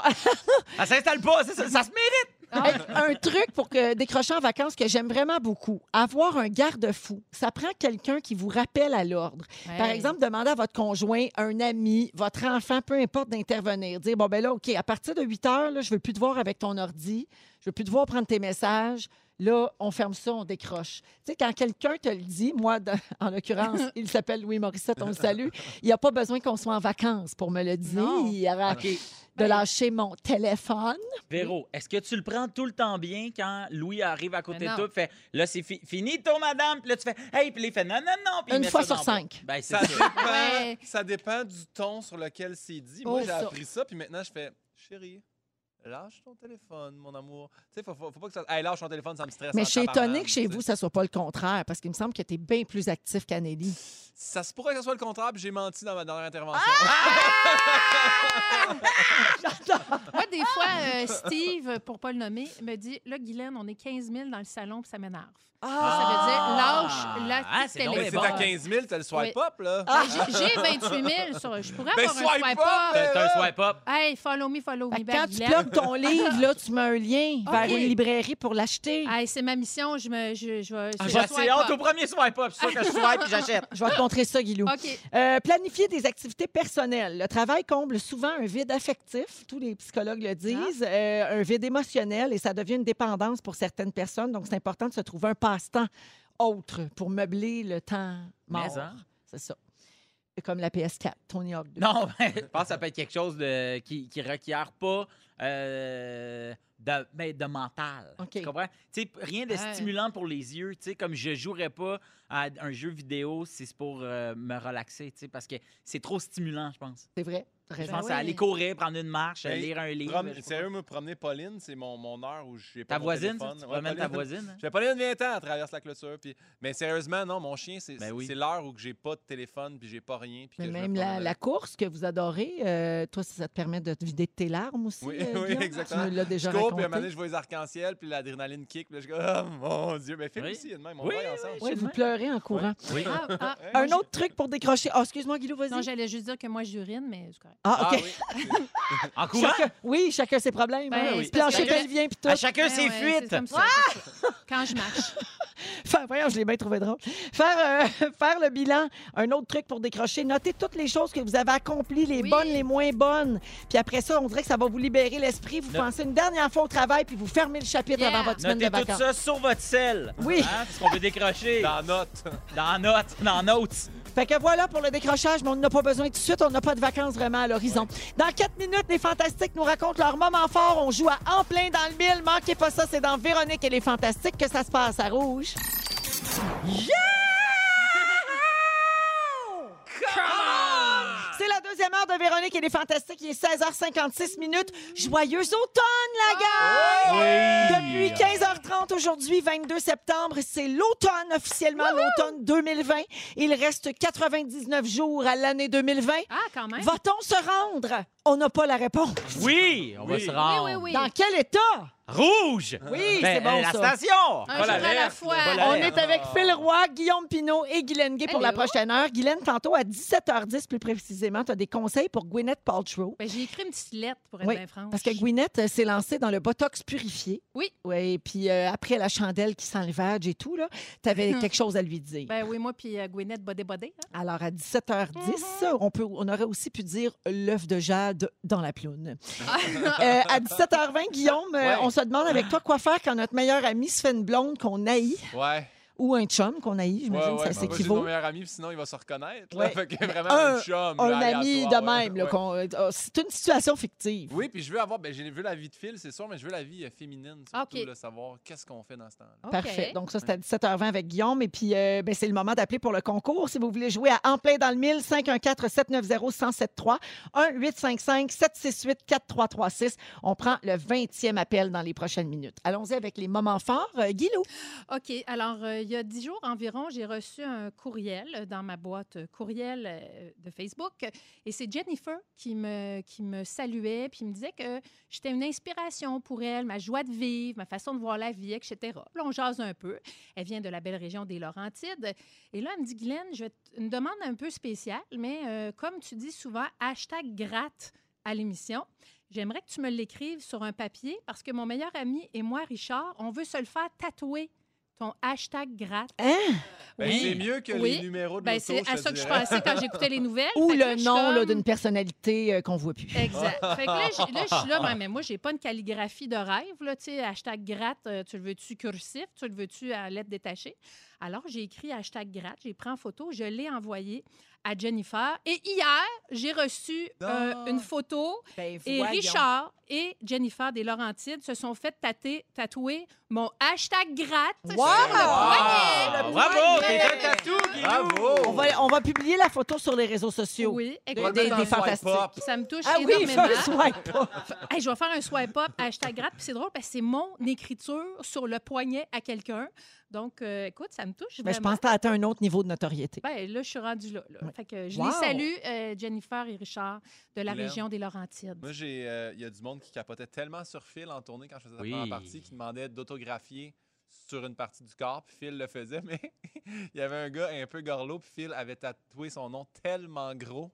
[0.77, 2.29] Ça s'installe pas, ça se mérite.
[2.55, 7.21] Un truc pour que décrocher en vacances que j'aime vraiment beaucoup, avoir un garde-fou.
[7.31, 9.45] Ça prend quelqu'un qui vous rappelle à l'ordre.
[9.77, 13.99] Par exemple, demandez à votre conjoint, un ami, votre enfant, peu importe, d'intervenir.
[13.99, 16.19] Dire, bon, ben là, OK, à partir de 8 heures, là, je veux plus te
[16.19, 17.27] voir avec ton ordi,
[17.61, 19.07] je veux plus te voir prendre tes messages.
[19.39, 21.01] Là, on ferme ça, on décroche.
[21.25, 22.79] Tu sais, quand quelqu'un te le dit, moi,
[23.19, 25.49] en l'occurrence, il s'appelle Louis Morissette, on le salue,
[25.81, 28.29] il n'y a pas besoin qu'on soit en vacances pour me le Non.
[28.29, 28.87] dire, OK.
[29.35, 30.95] de lâcher mon téléphone.
[31.29, 34.59] Véro, est-ce que tu le prends tout le temps bien quand Louis arrive à côté
[34.59, 34.75] de non.
[34.77, 36.79] toi et fait là, c'est fi- fini, ton madame?
[36.79, 38.41] Puis là, tu fais hey, puis là, il fait non, non, non.
[38.47, 39.41] Puis il Une fois sur cinq.
[39.43, 40.77] Ben, Ça dépend, Ouais.
[40.83, 43.01] ça dépend du ton sur lequel c'est dit.
[43.03, 43.37] Oh, Moi, j'ai ça.
[43.39, 44.51] appris ça, puis maintenant, je fais
[44.87, 45.21] Chérie,
[45.85, 47.49] lâche ton téléphone, mon amour.
[47.49, 48.43] Tu sais, faut, faut, faut pas que ça.
[48.47, 49.53] Hey, lâche ton téléphone, ça me stresse.
[49.53, 51.95] Mais je suis étonnée que chez vous, ça soit pas le contraire, parce qu'il me
[51.95, 53.73] semble que tu es bien plus actif qu'Anélie.
[54.15, 56.71] Ça se pourrait que ce soit le contraire, puis j'ai menti dans ma dernière intervention.
[60.13, 63.75] Moi, des fois, euh, Steve, pour pas le nommer, me dit Là, Guylaine, on est
[63.75, 65.25] 15 000 dans le salon, puis ça m'énerve.
[65.69, 69.03] Ça veut dire lâche la Ah, petite c'est Mais c'est à 15 000, t'as le
[69.03, 69.83] swipe up, là.
[69.87, 70.03] Ah!
[70.07, 71.61] J'ai- J'ai 28 000 sur.
[71.61, 72.91] Je pourrais Ben, avoir un swipe swipe up, up.
[72.93, 73.77] T'as t'as un swipe up.
[73.87, 74.95] Hey, follow me, follow me.
[74.95, 75.51] Fait que back, quand tu Guylaine.
[75.51, 79.05] plugues ton livre, là, tu mets un lien vers une librairie pour l'acheter.
[79.09, 79.97] Hey, c'est ma mission.
[79.97, 80.33] Je me.
[80.35, 80.91] Je, je vais.
[80.99, 81.71] Ah, je J'ai vais assez swipe hâte up.
[81.71, 82.51] au premier swipe up.
[82.53, 83.63] C'est sûr que je swipe et j'achète.
[83.71, 84.65] Je vais te montrer ça, Guilou.
[84.67, 84.99] OK.
[85.13, 87.17] Euh, planifier des activités personnelles.
[87.19, 91.63] Le travail comble souvent un vide affectif, tous les psychologues le disent, euh, un vide
[91.63, 94.31] émotionnel et ça devient une dépendance pour certaines personnes.
[94.31, 95.87] Donc, c'est important de se trouver un passe-temps
[96.39, 98.71] autre pour meubler le temps Mais mort.
[98.71, 98.93] ça.
[99.25, 99.55] C'est ça.
[100.43, 101.79] Comme la PS4, Tony Hawk 2.
[101.79, 105.07] Non, ben, je pense que ça peut être quelque chose de, qui ne requiert pas
[105.41, 108.13] euh, de, ben, de mental.
[108.29, 108.67] Tu comprends?
[109.21, 109.73] Rien de Ouais.
[109.73, 110.73] stimulant pour les yeux.
[110.99, 115.47] Comme je jouerais pas à un jeu vidéo si c'est pour euh, me relaxer, parce
[115.47, 117.07] que c'est trop stimulant, je pense.
[117.15, 117.45] C'est vrai.
[117.67, 118.11] T'as Je pense oui.
[118.11, 120.11] à aller courir, prendre une marche, Hey, lire un livre.
[120.13, 123.05] Prom- je Sérieux, me promener Pauline, c'est mon, mon heure où j'ai Ta pas mon
[123.05, 123.57] voisine, téléphone.
[123.59, 124.47] tu Ouais, ta voisine?
[124.49, 124.53] hein?
[124.57, 126.17] Je fais Pauline, viens-t'en, elle traverse la clôture.
[126.21, 126.35] Puis...
[126.61, 128.27] Mais sérieusement, non, mon chien, c'est Ben oui.
[128.27, 130.45] c'est l'heure où j'ai pas de téléphone, puis j'ai pas rien.
[130.47, 133.81] Puis Mais que je même la, course que vous adorez, euh, toi, ça te permet
[133.81, 135.03] de te vider de tes larmes aussi.
[135.03, 136.05] Oui, euh, oui, exactement.
[136.07, 138.07] Tu l'as Je déjà cours, puis à un moment donné, je vois les arcs-en-ciel, puis
[138.07, 138.87] l'adrénaline kick.
[138.89, 140.51] Puis là, je dis, oh mon Dieu, mais Phil Oui.
[140.51, 141.57] aussi, il est de même, on Oui, va ensemble.
[141.61, 142.73] Oui, vous pleurez en courant.
[142.93, 143.03] Oui.
[143.07, 143.55] Ah, ah.
[143.79, 144.89] Un autre truc pour décrocher.
[144.93, 145.71] Ah, excuse-moi, Guilou, vas-y.
[145.71, 147.54] Non, j'allais juste dire que moi, j'urine, mais c'est correct.
[147.63, 148.03] Ah, Ah OK.
[148.03, 148.45] oui.
[149.15, 149.47] En courant?
[149.57, 150.89] Chacun- oui, chacun ses problèmes.
[150.89, 151.13] Ben, hein.
[151.17, 151.29] oui.
[151.31, 152.27] Plancher Chacun- pelvien puis tout.
[152.29, 153.35] À chacun Ouais, ses ouais, fuites.
[154.47, 155.13] Quand je marche.
[155.85, 156.97] Faire, voyons, je l'ai bien trouvé drôle.
[157.33, 160.23] Faire, euh, faire le bilan, un autre truc pour décrocher.
[160.23, 162.29] Notez toutes les choses que vous avez accomplies, les Oui.
[162.29, 163.39] bonnes, les moins bonnes.
[163.69, 165.59] Puis après ça, on dirait que ça va vous libérer l'esprit.
[165.61, 168.09] Vous No- pensez une dernière fois au travail, puis vous fermez le chapitre Yeah.
[168.09, 168.97] avant votre semaine Notez de tout vacances.
[168.99, 170.13] ça sur votre sel.
[170.23, 170.41] Oui.
[170.43, 171.61] Hein, parce qu'on veut décrocher.
[171.61, 172.23] Dans note.
[172.55, 173.89] Dans Notes, dans Notes.
[174.13, 176.41] Fait que voilà pour le décrochage, mais on n'a pas besoin tout de suite.
[176.41, 177.85] On n'a pas de vacances vraiment à l'horizon.
[178.17, 180.81] Dans quatre minutes, les Fantastiques nous racontent leur moment fort.
[180.85, 182.23] On joue à En plein dans le mille.
[182.25, 185.44] Manquez pas ça, c'est dans Véronique et les Fantastiques que ça se passe à Rouge.
[191.37, 193.19] C'est la deuxième heure de Véronique et les Fantastiques.
[193.21, 194.71] Il est 16h56 minutes.
[194.95, 197.69] Joyeux automne, la gang!
[197.69, 202.95] Depuis 15h30 aujourd'hui, 22 septembre, c'est l'automne officiellement, l'automne 2020.
[203.35, 206.13] Il reste 99 jours à l'année 2020.
[206.29, 206.81] Ah, quand même.
[206.81, 208.03] Va-t-on se rendre?
[208.23, 209.13] On n'a pas la réponse.
[209.41, 210.21] Oui, on va Oui.
[210.21, 210.65] se Oui, rendre.
[210.65, 210.93] oui, oui.
[210.93, 211.59] Dans quel état?
[212.07, 212.77] Rouge!
[212.91, 213.95] Oui, Ben, c'est bon, euh, La ça.
[213.95, 214.41] station!
[214.43, 215.33] Un Pas jour à la l'alerte, fois.
[215.35, 215.97] Pas On l'alerte.
[215.97, 216.29] est avec Ah.
[216.35, 218.59] Phil Roy, Guillaume Pinot et Guylaine Gay pour la Hello.
[218.59, 219.09] prochaine heure.
[219.09, 223.15] Guylaine, tantôt à 17h10 plus précisément, tu as des conseils pour Gwyneth Paltrow.
[223.17, 224.91] Ben, j'ai écrit une petite lettre pour être Oui, bien franche.
[224.91, 227.41] Parce que Gwyneth euh, s'est lancée dans le botox purifié.
[227.55, 227.71] Oui.
[227.83, 230.57] Oui, puis euh, après la chandelle qui sent le vag et tout,
[231.01, 232.27] tu avais quelque chose à lui dire.
[232.27, 233.93] Ben oui, moi puis euh, Gwyneth Bodé Bodé.
[234.13, 234.19] hein.
[234.21, 238.73] Alors, à 17h10, on, peut, on aurait aussi pu dire l'œuf de jade dans la
[238.73, 239.17] ploune.
[240.01, 241.75] Euh, à 17h20, Guillaume, euh, Ouais.
[241.81, 244.57] on se demande avec toi quoi faire quand notre meilleur ami se fait une blonde
[244.57, 245.67] qu'on haït Ouais.
[245.97, 247.53] Ou un chum qu'on haït, j'imagine, ouais, ouais.
[247.53, 248.01] ça Moi, s'équivaut.
[248.01, 249.55] meilleur ami, puis sinon, il va se reconnaître.
[249.57, 249.65] Ouais.
[249.65, 249.69] Là.
[249.71, 250.99] Fait que vraiment, Un- un, chum.
[250.99, 252.17] Un là, ami de même.
[252.75, 254.29] euh, c'est une situation fictive.
[254.33, 256.37] Oui, puis je veux avoir, ben j'ai vu la vie de Phil, c'est sûr, mais
[256.37, 257.85] je veux la vie euh, féminine, surtout, OK.
[257.87, 259.35] là, savoir qu'est-ce qu'on fait dans ce temps-là.
[259.45, 259.51] OK.
[259.51, 259.91] Parfait.
[259.93, 261.41] Donc, ça, c'est à 17h20 avec Guillaume.
[261.41, 263.49] Et puis, euh, ben, c'est le moment d'appeler pour le concours.
[263.49, 266.97] Si vous voulez jouer à En plein dans le mille, 514-790-1073,
[267.33, 269.95] 1-855-768-4336.
[270.23, 272.57] On prend le 20e appel dans les prochaines minutes.
[272.63, 273.89] Allons-y avec les moments forts.
[273.97, 274.43] Euh, Guilou.
[274.93, 275.11] OK.
[275.27, 279.19] Alors, euh, il y a dix jours environ, j'ai reçu un courriel dans ma boîte
[279.31, 280.93] courriel euh, de Facebook.
[281.45, 284.81] Et c'est Jennifer qui me, qui me saluait, puis me disait que
[285.11, 288.53] j'étais une inspiration pour elle, ma joie de vivre, ma façon de voir la vie,
[288.53, 288.97] etc.
[289.13, 289.99] Là, on jase un peu.
[290.35, 292.15] Elle vient de la belle région des Laurentides.
[292.51, 293.45] Et là, elle me dit, Guylaine, je
[293.77, 298.83] une demande un peu spéciale, mais euh, comme tu dis souvent, hashtag gratte à l'émission.
[299.29, 302.63] J'aimerais que tu me l'écrives sur un papier parce que mon meilleur ami et moi,
[302.67, 304.49] Richard, on veut se le faire tatouer,
[304.97, 306.11] ton hashtag gratte.
[306.19, 306.35] Hein?
[306.97, 307.19] Ben, Oui.
[307.21, 307.97] C'est mieux que Oui.
[307.97, 310.47] les numéros de Ben, l'auto, c'est à ça que je pensais quand j'écoutais les nouvelles.
[310.55, 313.07] Ou Fait que là, le nom comme- d'une personnalité euh, qu'on voit plus.
[313.17, 313.59] Exact.
[313.75, 316.75] Fait que là, je, suis là, mais moi, j'ai pas une calligraphie de rêve.
[316.81, 316.95] Là,
[317.27, 320.75] hashtag gratte, euh, tu le veux-tu cursif, tu le veux-tu à lettre détachée?
[321.21, 324.23] Alors, j'ai écrit hashtag gratte, j'ai pris en photo, je l'ai envoyé
[324.63, 325.37] à Jennifer.
[325.45, 326.01] Et hier,
[326.31, 327.65] j'ai reçu euh, Non.
[327.67, 329.03] une photo Ben, et.
[329.03, 334.73] Richard et Jennifer des Laurentides se sont fait tâter- tatouer mon hashtag gratte Wow!
[334.73, 336.09] sur le poignet.
[336.15, 336.79] Ah, bravo!
[336.79, 336.97] poignet.
[336.99, 337.83] T'es un tatou, Guilou!
[337.83, 338.35] Bravo!
[338.47, 340.71] On va, on va publier la photo sur les réseaux sociaux.
[340.73, 342.09] Oui, écoute, des- des fantastiques.
[342.09, 342.31] up.
[342.37, 343.43] ça me touche Ah oui, énormément.
[343.45, 344.29] fais un swipe up.
[344.71, 346.33] Hey, je vais faire un swipe up hashtag gratte.
[346.33, 349.67] Puis c'est drôle parce que c'est mon écriture sur le poignet à quelqu'un.
[350.11, 352.41] Donc, euh, écoute, ça me touche Ben, je pense que tu as atteint un autre
[352.41, 353.21] niveau de notoriété.
[353.21, 354.23] Ben, là, je suis rendue là.
[354.53, 355.07] Fait que je Wow.
[355.07, 357.01] les salue, euh, Jennifer et Richard,
[357.35, 358.57] de la région des Laurentides.
[358.61, 361.47] Moi, j'ai, euh, il y a du monde qui capotait tellement sur Phil en tournée
[361.47, 361.89] quand je faisais la Oui.
[361.91, 363.73] première partie, qui demandait d'autographier
[364.27, 366.19] sur une partie du corps, puis Phil le faisait, mais
[366.93, 370.33] il y avait un gars un peu gorlot, puis Phil avait tatoué son nom tellement
[370.35, 370.71] gros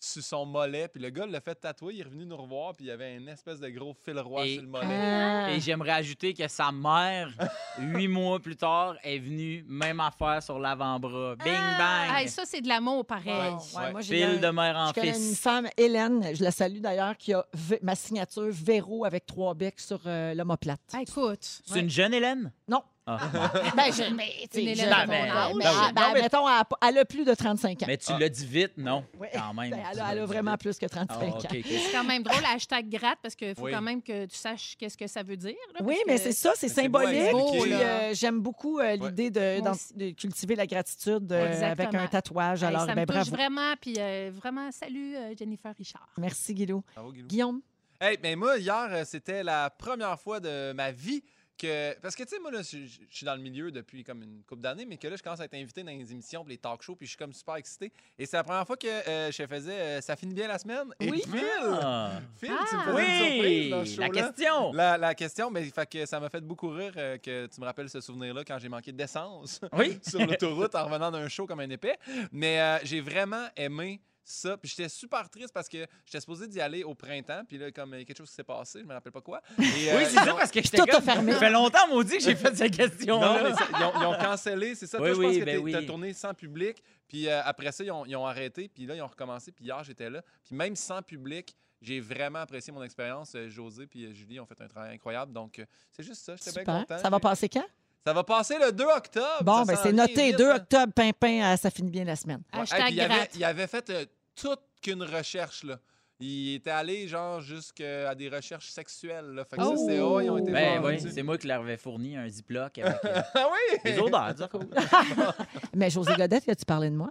[0.00, 2.84] sur son mollet, puis le gars l'a fait tatouer, il est revenu nous revoir, puis
[2.86, 4.86] il y avait une espèce de gros fil roi Et- sur le mollet.
[4.90, 5.50] Ah.
[5.50, 7.30] Et j'aimerais ajouter que sa mère,
[7.78, 11.36] huit mois plus tard, est venue, même affaire sur l'avant-bras.
[11.36, 12.10] Bing bang!
[12.16, 13.52] Hey, ça, c'est de l'amour pareil.
[13.76, 15.40] Ouais, moi, de mère en Je connais une fils.
[15.40, 19.80] femme, Hélène, je la salue d'ailleurs, qui a V- ma signature Véro avec trois becs
[19.80, 20.80] sur euh, l'omoplate.
[20.92, 22.52] Ah, écoute, C'est une jeune Hélène?
[22.68, 22.82] Non.
[23.10, 23.18] Ah.
[23.76, 26.98] Ben, je, mais, tu sais, je- ben, ben, ben, Ben ben, mettons, elle, a- elle
[26.98, 27.86] a plus de 35 ans.
[27.86, 28.18] Mais tu Ah.
[28.18, 29.04] l'as dit vite, non?
[29.18, 29.30] Ouais.
[29.32, 29.70] Quand même.
[29.70, 30.60] Ben, elle, a, elle vraiment vite.
[30.60, 31.38] plus que 35 Ah, ans.
[31.38, 33.72] ok, c'est quand même drôle, hashtag gratte, parce qu'il faut Oui.
[33.72, 35.54] quand même que tu saches qu'est-ce que ça veut dire.
[35.74, 37.22] là, Oui, parce mais que- c'est ça, c'est Mais c'est beau à symbolique.
[37.22, 37.78] expliquer, Puis, là.
[37.78, 39.94] euh, J'aime beaucoup euh, l'idée de, Moi d'en- aussi.
[39.94, 42.62] de cultiver la gratitude euh, avec un tatouage.
[42.62, 43.30] Hey, Alors, ça ben, me touche bravo.
[43.30, 43.74] vraiment.
[43.80, 46.08] Puis euh, vraiment, salut euh, Jennifer Richard.
[46.18, 46.54] Merci.
[46.94, 47.26] Bravo, Guilou.
[47.28, 47.60] Guillaume?
[48.00, 51.22] Hey, mais moi, hier, euh, c'était la première fois de ma vie
[51.58, 51.98] que.
[52.00, 52.78] Parce que, tu sais, moi, là, je
[53.10, 55.44] suis dans le milieu depuis comme une couple d'années, mais que là, je commence à
[55.44, 57.92] être invité dans les émissions, puis les talk shows, puis je suis comme super excité.
[58.18, 60.88] Et c'est la première fois que euh, je faisais euh, Ça finit bien la semaine.
[61.00, 61.22] Et Oui.
[61.30, 62.12] Phil, Ah.
[62.36, 62.84] Phil, tu me Ah.
[62.84, 64.72] faisais une surprise dans ce La question!
[64.72, 67.66] La, la question, mais fait que ça m'a fait beaucoup rire euh, que tu me
[67.66, 69.98] rappelles ce souvenir-là quand j'ai manqué d'essence Oui?
[70.08, 71.96] sur l'autoroute en revenant d'un show comme un épais.
[72.32, 74.00] Mais j'ai vraiment aimé
[74.32, 74.56] ça.
[74.56, 77.42] Puis j'étais super triste parce que j'étais supposé d'y aller au printemps.
[77.46, 79.20] Puis là, comme il y a quelque chose qui s'est passé, je me rappelle pas
[79.20, 79.40] quoi.
[79.58, 81.02] Et, euh, Oui, c'est ça, ils ont- parce que j'étais Tout a comme...
[81.02, 81.32] fermé.
[81.32, 83.54] Ça fait longtemps, maudit, que j'ai fait cette Non, mais question-là.
[83.54, 84.98] ça- ils, ont, ils ont cancellé, c'est ça.
[85.00, 85.72] Oui, Toi, je pense oui, que ben t'es- oui.
[85.72, 86.82] t'as tourné sans public.
[87.08, 88.68] Puis euh, après ça, ils ont, ils ont arrêté.
[88.68, 89.50] Puis là, ils ont recommencé.
[89.52, 90.22] Puis hier, j'étais là.
[90.44, 93.32] Puis même sans public, j'ai vraiment apprécié mon expérience.
[93.36, 95.32] Euh, José puis euh, Julie ont fait un travail incroyable.
[95.32, 96.34] Donc, euh, c'est juste ça.
[96.36, 96.80] J'étais bien Super.
[96.80, 96.98] content.
[96.98, 97.64] Ça va J'ai- passer quand?
[98.06, 99.42] Ça va passer le 2 octobre.
[99.42, 100.26] Bon, Ça ben s'en c'est vient noté.
[100.28, 100.56] vite, 2 là.
[100.56, 102.42] octobre, Pimpin, ça finit bien la semaine.
[102.54, 102.60] Ouais.
[102.60, 103.30] Hashtag Hey, puis il, avait, gratte.
[103.36, 104.06] il avait fait euh,
[104.40, 105.78] toute qu'une recherche, là.
[106.20, 109.34] Il était allé genre jusqu'à des recherches sexuelles.
[109.34, 109.44] Là.
[109.44, 111.76] Fait que ça, c'est oh, ils ont été Ben oui, c'est moi qui leur avais
[111.76, 113.46] fourni un Ziploc avec euh, Ah
[113.84, 113.92] oui!
[114.00, 114.34] odeurs.
[115.76, 117.10] Mais José Godette, as-tu parlé de moi?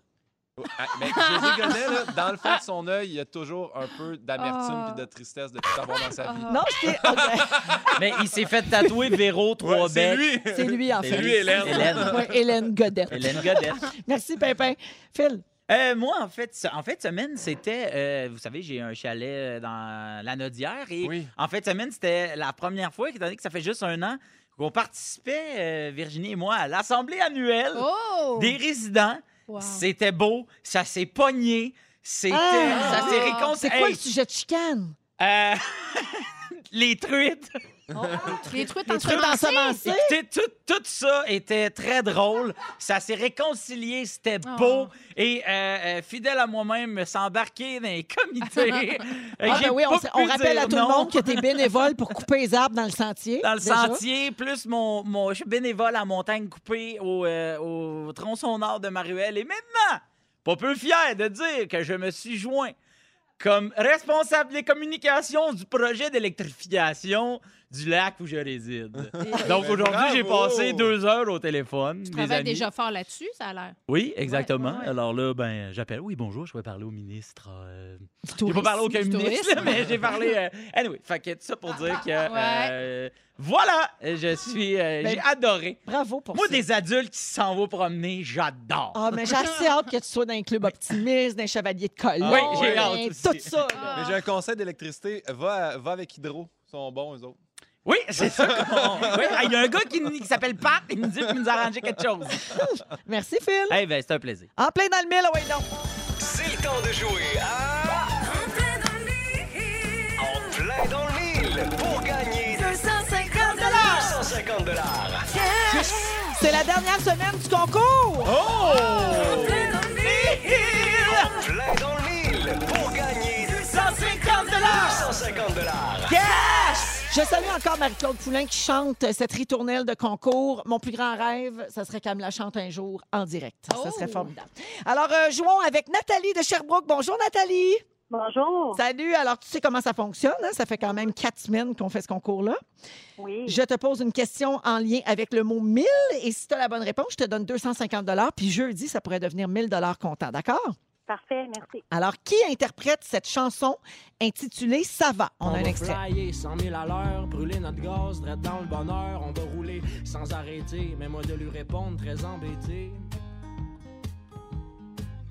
[0.79, 3.71] Ah, mais José Godet, là, dans le fond de son œil, il y a toujours
[3.77, 4.93] un peu d'amertume Ah.
[4.97, 6.41] et de tristesse de tout avoir dans sa vie.
[6.51, 6.97] Non, je t'ai.
[7.07, 7.41] OK.
[7.99, 10.41] Mais il s'est fait tatouer Véro, trois Ouais, c'est lui!
[10.43, 11.21] C'est lui, en C'est fait.
[11.21, 11.67] lui, Hélène.
[11.67, 11.97] Hélène.
[12.15, 13.11] Ouais, Hélène Godette.
[13.11, 13.73] Hélène Godette.
[14.07, 14.73] Merci, Pimpin.
[15.15, 17.91] Phil, Euh, moi, en fait, en fait, semaine, c'était.
[17.93, 20.85] euh, vous savez, j'ai un chalet euh, dans la Nodière.
[20.89, 21.27] Et Oui.
[21.37, 24.17] en fait, semaine, c'était la première fois, étant donné que ça fait juste un an,
[24.57, 28.37] qu'on participait, euh, Virginie et moi, à l'assemblée annuelle Oh!
[28.39, 29.17] des résidents.
[29.47, 29.59] Wow.
[29.61, 32.35] C'était beau, ça s'est pogné, c'était.
[32.37, 32.91] Ah!
[33.01, 33.79] ça s'est C'est réconcilié.
[33.79, 34.93] quoi le sujet de chicane?
[35.21, 35.53] Euh,
[36.71, 37.49] les truites.
[38.53, 39.91] Les truites Les trucs ensemencées.
[39.91, 42.53] Écoutez, tout, tout ça était très drôle.
[42.77, 44.55] Ça s'est réconcilié, c'était Oh.
[44.57, 44.87] beau.
[45.15, 48.97] Et euh, euh, fidèle à moi-même, s'embarquer dans les comités.
[49.39, 50.87] Euh, Ah, j'ai ben oui, on, pas s- on pu rappelle dire à tout non.
[50.89, 53.39] le monde que tu es bénévole pour couper les arbres dans le sentier.
[53.43, 53.75] Dans le déjà.
[53.87, 58.79] sentier, plus mon, mon, je suis bénévole à Montagne Coupée au, euh, au tronçon nord
[58.79, 59.37] de Maruel.
[59.37, 59.99] Et maintenant,
[60.43, 62.71] pas peu fier de dire que je me suis joint
[63.39, 67.39] comme responsable des communications du projet d'électrification
[67.69, 68.91] du lac où je réside.
[69.49, 72.03] Donc Ben, aujourd'hui, j'ai passé deux heures au téléphone.
[72.03, 72.49] Tu travailles amis.
[72.51, 73.73] déjà fort là-dessus, ça a l'air.
[73.89, 74.69] Oui, exactement.
[74.69, 74.87] Ouais, ouais, ouais.
[74.89, 75.99] Alors là, ben, j'appelle.
[75.99, 77.49] Oui, bonjour, je vais parler au ministre.
[77.51, 77.97] euh,
[78.39, 80.33] J'ai pas parlé aucun ministre, mais j'ai parlé.
[80.35, 82.09] euh, Anyway, fait que tout ça pour dire que.
[82.11, 83.09] euh,
[83.39, 84.75] voilà, je suis.
[84.79, 85.77] euh, Ben, j'ai adoré.
[85.85, 86.51] Bravo pour Moi, ça.
[86.53, 88.93] des adultes qui s'en vont promener, j'adore.
[88.95, 91.87] Ah, mais j'ai assez hâte que tu sois dans un club optimiste, dans un chevalier
[91.89, 92.31] de colon.
[92.31, 93.21] Oui, j'ai hâte aussi.
[93.23, 93.67] Tout ça.
[93.75, 93.95] Ah.
[93.99, 95.21] Mais j'ai un conseil d'électricité.
[95.27, 96.47] Va, va avec Hydro.
[96.67, 97.37] Ils sont bons, eux autres.
[97.87, 98.45] Oui, c'est ça.
[98.45, 101.39] qu'on- Oui, Il y a un gars qui, qui s'appelle Pat, il me dit qu'il
[101.39, 102.25] nous a arrangé quelque chose.
[103.07, 103.65] Merci, Phil.
[103.71, 104.49] Eh ben, c'est un plaisir.
[104.57, 105.63] En plein dans le mille, oui, donc.
[106.19, 107.43] C'est le temps de jouer à...
[110.19, 114.69] En plein dans le mille pour gagner 250 250
[116.41, 118.25] C'est la dernière semaine du concours.
[118.27, 118.29] Oh!
[118.29, 119.93] En plein dans le
[122.11, 125.55] mille pour gagner 250 250
[127.17, 130.61] Je salue encore Marie-Claude Poulain qui chante cette ritournelle de concours.
[130.67, 133.57] Mon plus grand rêve, ça serait qu'elle me la chante un jour en direct.
[133.71, 134.11] Ça serait Oh.
[134.11, 134.47] formidable.
[134.85, 136.85] Alors, euh, jouons avec Nathalie de Sherbrooke.
[136.87, 137.73] Bonjour, Nathalie.
[138.11, 138.75] Bonjour.
[138.77, 139.15] Salut.
[139.15, 140.31] Alors, tu sais comment ça fonctionne.
[140.43, 140.49] hein?
[140.53, 142.55] Ça fait quand même quatre semaines qu'on fait ce concours-là.
[143.17, 143.45] Oui.
[143.47, 145.85] Je te pose une question en lien avec le mot 1000
[146.21, 149.19] et si tu as la bonne réponse, je te donne 250 Puis jeudi, ça pourrait
[149.19, 150.29] devenir 1000 comptant.
[150.29, 150.61] D'accord?
[151.07, 151.83] Parfait, merci.
[151.89, 153.77] Alors, qui interprète cette chanson
[154.21, 155.29] intitulée Ça va?
[155.39, 155.95] On, a un va extrait.
[156.09, 159.21] flyer 100 000 à l'heure, brûler notre gaz, dans le bonheur.
[159.25, 162.91] On va rouler sans arrêter, mais moi de lui répondre très embêté.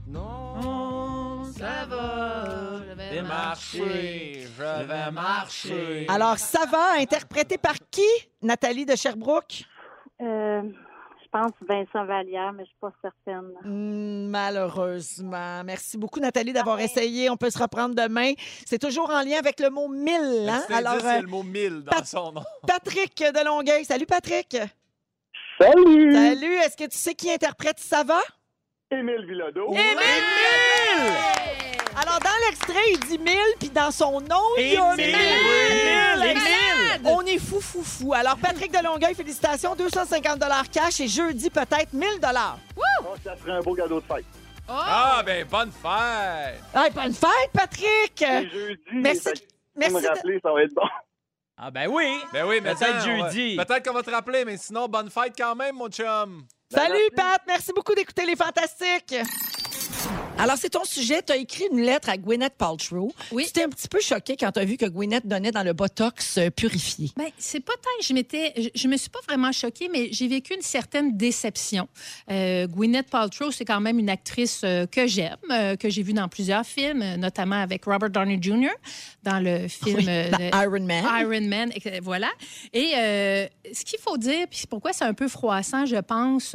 [0.06, 6.06] Non, Ça va, je vais Marcher, je vais marcher.
[6.08, 8.06] Alors, Ça va, interprété par qui?
[8.40, 9.64] Nathalie de Sherbrooke?
[10.22, 10.62] Euh,
[11.38, 13.50] pense Vincent Vallière, mais je suis pas certaine.
[13.64, 15.62] Hmm, Malheureusement.
[15.64, 17.28] Merci beaucoup, Nathalie, d'avoir essayé.
[17.30, 18.32] On peut se reprendre demain.
[18.64, 20.12] C'est toujours en lien avec le mot 1000.
[20.48, 20.62] Hein?
[20.66, 22.42] Petit indice, Alors, a euh, le mot 1000 dans Pat- son nom.
[22.66, 23.84] Patrick de Longueuil.
[23.84, 24.56] Salut, Patrick.
[25.60, 26.12] Salut!
[26.14, 26.54] Salut.
[26.54, 28.20] Est-ce que tu sais qui interprète Ça va?
[28.90, 29.66] Émile Villado.
[29.72, 31.55] Émile!
[32.06, 35.06] Alors, dans l'extrait, il dit 1000, puis dans son nom, il y a Émile!
[35.06, 36.26] 1000.
[36.30, 36.30] Émile!
[36.30, 37.00] Émile!
[37.04, 38.14] On est fou, fou, fou.
[38.14, 39.74] Alors, Patrick de Longueuil, félicitations.
[39.74, 40.40] 250
[40.70, 42.08] cash et jeudi, peut-être 1000
[42.76, 44.24] Oh, ça serait un beau cadeau de fête.
[44.68, 46.62] Ah, ben, bonne fête!
[46.74, 48.12] Hey, bonne fête, Patrick!
[48.16, 48.80] C'est jeudi.
[48.92, 49.28] merci-
[49.74, 50.82] merci me rappeler, ça va être bon.
[51.58, 52.20] Ah, ben oui.
[52.32, 53.56] Ben oui, mais Peut-être jeudi.
[53.56, 56.46] Peut-être qu'on va te rappeler, mais sinon, bonne fête quand même, mon chum.
[56.72, 57.40] Salut, Pat.
[57.46, 59.14] Merci beaucoup d'écouter Les Fantastiques.
[60.38, 61.22] Alors, c'est ton sujet.
[61.26, 63.10] Tu as écrit une lettre à Gwyneth Paltrow.
[63.32, 63.44] Oui.
[63.44, 65.72] Tu étais un petit peu choqué quand tu as vu que Gwyneth donnait dans le
[65.72, 67.10] Botox euh, purifié.
[67.16, 68.52] Ben, c'est pas tant que je m'étais.
[68.56, 71.88] Je, je me suis pas vraiment choquée, mais j'ai vécu une certaine déception.
[72.30, 76.12] Euh, Gwyneth Paltrow, c'est quand même une actrice euh, que j'aime, euh, que j'ai vue
[76.12, 78.68] dans plusieurs films, notamment avec Robert Downey Jr.
[79.22, 81.04] dans le film Oui, dans de- Iron Man.
[81.22, 82.28] Iron Man, et voilà.
[82.74, 82.90] Et
[83.72, 86.54] ce qu'il faut dire, puis c'est pourquoi c'est un peu froissant, je pense,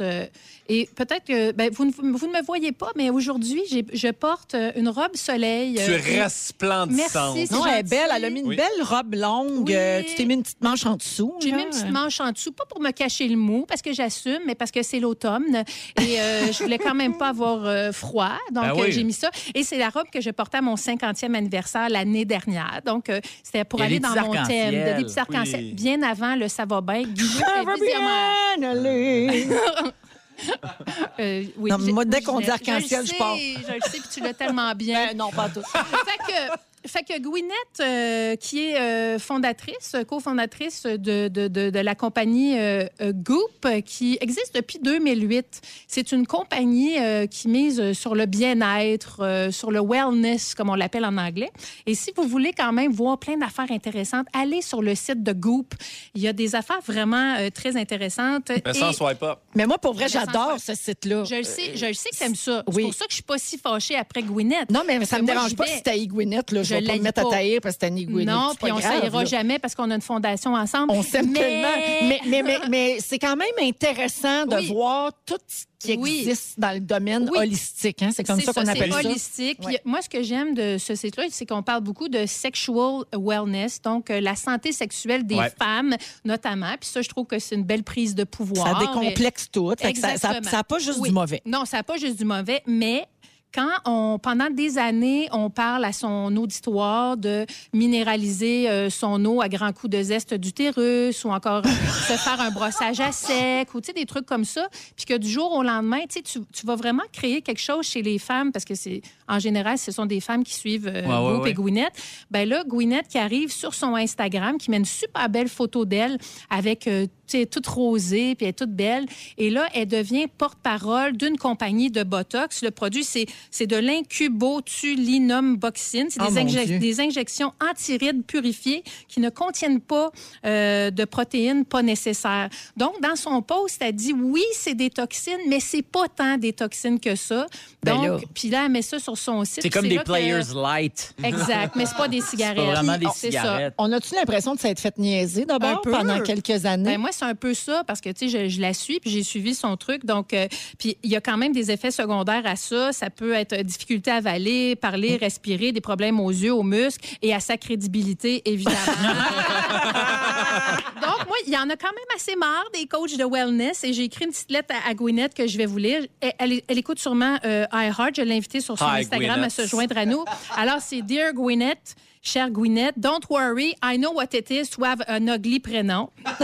[0.68, 4.54] et peut-être que ben, vous, ne, vous ne me voyez pas, mais aujourd'hui, je porte
[4.54, 5.74] euh, une robe soleil.
[5.84, 7.36] Tu euh, resplendissante.
[7.36, 8.08] Merci, Non, elle est belle.
[8.14, 8.56] Elle a mis une Oui.
[8.56, 9.68] belle robe longue.
[9.68, 9.74] Oui.
[9.76, 11.34] Euh, tu t'es mis une petite manche en dessous.
[11.42, 13.92] J'ai mis une petite manche en dessous, pas pour me cacher le mou, parce que
[13.92, 15.64] j'assume, mais parce que c'est l'automne.
[16.00, 18.36] Et euh, je voulais quand même pas avoir euh, froid.
[18.52, 18.82] Donc, Ben oui.
[18.82, 19.30] euh, j'ai mis ça.
[19.54, 22.80] Et c'est la robe que je portais à mon 50e anniversaire l'année dernière.
[22.84, 25.60] Donc, euh, c'était pour aller dans mon thème de des petits arcs-en-ciel.
[25.64, 25.72] Oui.
[25.74, 27.04] Bien avant le Ça va bien.
[31.20, 33.36] Euh, oui, Non, moi, dès je qu'on dit arc-en-ciel, le je pars.
[33.36, 35.08] Je le sais, puis tu l'as tellement bien.
[35.08, 35.62] Ben, non, pas tout.
[35.62, 36.52] fait que
[36.86, 42.58] fait que Gwyneth, euh, qui est euh, fondatrice, cofondatrice de, de, de, de la compagnie
[42.58, 45.60] euh, Goop, qui existe depuis 2008.
[45.86, 50.74] C'est une compagnie euh, qui mise sur le bien-être, euh, sur le wellness, comme on
[50.74, 51.50] l'appelle en anglais.
[51.86, 55.32] Et si vous voulez quand même voir plein d'affaires intéressantes, allez sur le site de
[55.32, 55.74] Goop.
[56.14, 58.50] Il y a des affaires vraiment euh, très intéressantes.
[58.64, 59.38] Mais sans Et- swipe up.
[59.54, 61.24] Mais moi, pour vrai, j'adore ce site-là.
[61.24, 62.62] je le sais, je le sais que t'aimes ça.
[62.68, 62.74] Oui.
[62.76, 64.70] C'est pour ça que je suis pas si fâchée après Gwyneth.
[64.70, 66.50] Non, mais ça me dérange pas si t'as Gwyneth.
[66.52, 66.62] Là.
[66.80, 68.26] Je, vais pas me mettre à tailler parce que t'as ni Gwyneth.
[68.34, 70.92] Non, c'est pas puis on s'aillera jamais parce qu'on a une fondation ensemble.
[70.92, 71.68] On s'aime Mais- tellement.
[72.08, 74.66] Mais, mais, mais, mais c'est quand même intéressant de Oui.
[74.68, 76.20] voir tout ce qui Oui.
[76.20, 77.38] existe dans le domaine Oui.
[77.38, 78.02] holistique.
[78.02, 78.10] Hein?
[78.14, 79.00] C'est comme ça, qu'on appelle ça.
[79.02, 79.58] C'est holistique.
[79.66, 79.80] Ouais.
[79.84, 84.10] moi, ce que j'aime de ce site-là, c'est qu'on parle beaucoup de sexual wellness, donc
[84.10, 85.50] euh, la santé sexuelle des Ouais.
[85.60, 86.74] femmes, notamment.
[86.80, 88.78] Puis ça, je trouve que c'est une belle prise de pouvoir.
[88.78, 89.72] Ça décomplexe tout.
[89.78, 91.08] Fait que Ça n'a pas juste Oui.
[91.08, 91.42] du mauvais.
[91.46, 93.06] Non, ça n'a pas juste du mauvais, mais
[93.54, 99.40] quand on, pendant des années, on parle à son auditoire de minéraliser euh, son eau
[99.42, 101.64] à grands coups de zeste d'utérus ou encore
[102.08, 105.52] se faire un brossage à sec ou des trucs comme ça, puis que du jour
[105.52, 109.02] au lendemain, tu, tu, vas vraiment créer quelque chose chez les femmes parce que c'est
[109.28, 111.50] en général, ce sont des femmes qui suivent euh, Ouais, ouais, Goop ouais.
[111.50, 111.92] et Gwyneth.
[112.30, 116.18] Ben là, Gwyneth qui arrive sur son Instagram, qui met une super belle photo d'elle
[116.50, 119.06] avec, euh, tu sais, toute rosée, puis elle est toute belle.
[119.38, 122.62] Et là, elle devient porte-parole d'une compagnie de Botox.
[122.62, 126.06] Le produit, c'est, c'est de l'incubotulinum boxine.
[126.10, 126.78] C'est Oh, des, Dieu.
[126.78, 130.10] des injections antirides purifiées qui ne contiennent pas
[130.46, 132.48] euh, de protéines pas nécessaires.
[132.76, 136.52] Donc, dans son post, elle dit oui, c'est des toxines, mais c'est pas tant des
[136.52, 137.46] toxines que ça.
[137.82, 138.08] Ben là.
[138.08, 139.62] Donc, puis là, elle met ça sur son site.
[139.62, 141.14] C'est comme des que- players light.
[141.24, 142.56] Exact, mais c'est pas des cigarettes.
[142.56, 143.40] pas vraiment des C'est ça.
[143.40, 143.74] cigarettes.
[143.78, 145.90] On a-tu l'impression de s'être fait niaiser d'abord peu.
[145.90, 146.92] pendant quelques années?
[146.92, 149.10] Ben, moi, c'est un peu ça parce que tu sais, je, je la suis puis
[149.10, 150.04] j'ai suivi son truc.
[150.04, 150.48] Donc, euh,
[150.78, 152.92] puis il y a quand même des effets secondaires à ça.
[152.92, 157.04] Ça peut être euh, difficulté à avaler, parler, respirer, des problèmes aux yeux, aux muscles
[157.22, 158.76] et à sa crédibilité, évidemment.
[161.02, 163.92] Donc, moi, il y en a quand même assez marre des coachs de wellness et
[163.92, 166.02] j'ai écrit une petite lettre à, à Gwyneth que je vais vous lire.
[166.20, 168.14] Elle, elle- elle écoute sûrement euh, iHeart.
[168.16, 169.58] Je l'ai invitée sur son Hi, Instagram Gwyneth.
[169.58, 170.24] à se joindre à nous.
[170.56, 175.02] Alors, c'est Dear Gwyneth, chère Gwyneth, don't worry, I know what it is to have
[175.08, 176.08] an ugly prénom.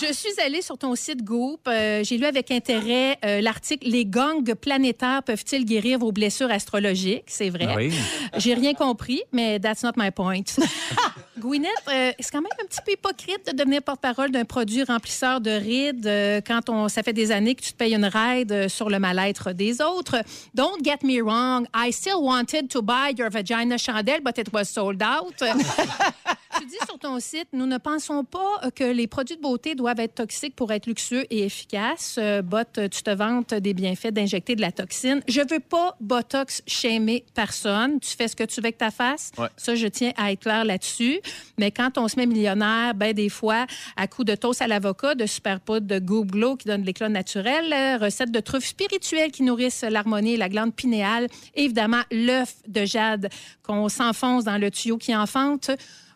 [0.00, 1.60] Je suis allée sur ton site Goop.
[1.68, 7.24] Euh, J'ai lu avec intérêt euh, l'article Les gangs planétaires peuvent-ils guérir vos blessures astrologiques?
[7.26, 7.74] C'est vrai.
[7.74, 7.92] Oui.
[8.36, 10.42] J'ai rien compris, mais that's not my point.
[11.38, 15.40] Gwyneth, euh, c'est quand même un petit peu hypocrite de devenir porte-parole d'un produit remplisseur
[15.40, 18.52] de rides euh, quand on, ça fait des années que tu te payes une ride
[18.52, 20.16] euh, sur le mal-être des autres.
[20.54, 24.64] Don't get me wrong, I still wanted to buy your vagina chandelle, but it was
[24.64, 25.34] sold out.
[26.58, 30.00] Tu dis sur ton site, nous ne pensons pas que les produits de beauté doivent
[30.00, 32.16] être toxiques pour être luxueux et efficaces.
[32.18, 35.22] Euh, Bot, tu te vantes des bienfaits d'injecter de la toxine.
[35.28, 38.00] Je veux pas Botox shamer personne.
[38.00, 39.32] Tu fais ce que tu veux avec ta face.
[39.38, 39.48] Ouais.
[39.56, 41.20] Ça, je tiens à être clair là-dessus.
[41.58, 45.14] Mais quand on se met millionnaire, ben des fois, à coup de toast à l'avocat,
[45.14, 48.66] de super poudre de Goop Glow qui donne de l'éclat naturel, euh, recettes de truffes
[48.66, 53.28] spirituelles qui nourrissent l'harmonie et la glande pinéale, et évidemment, l'œuf de jade
[53.62, 55.70] qu'on s'enfonce dans le tuyau qui enfante.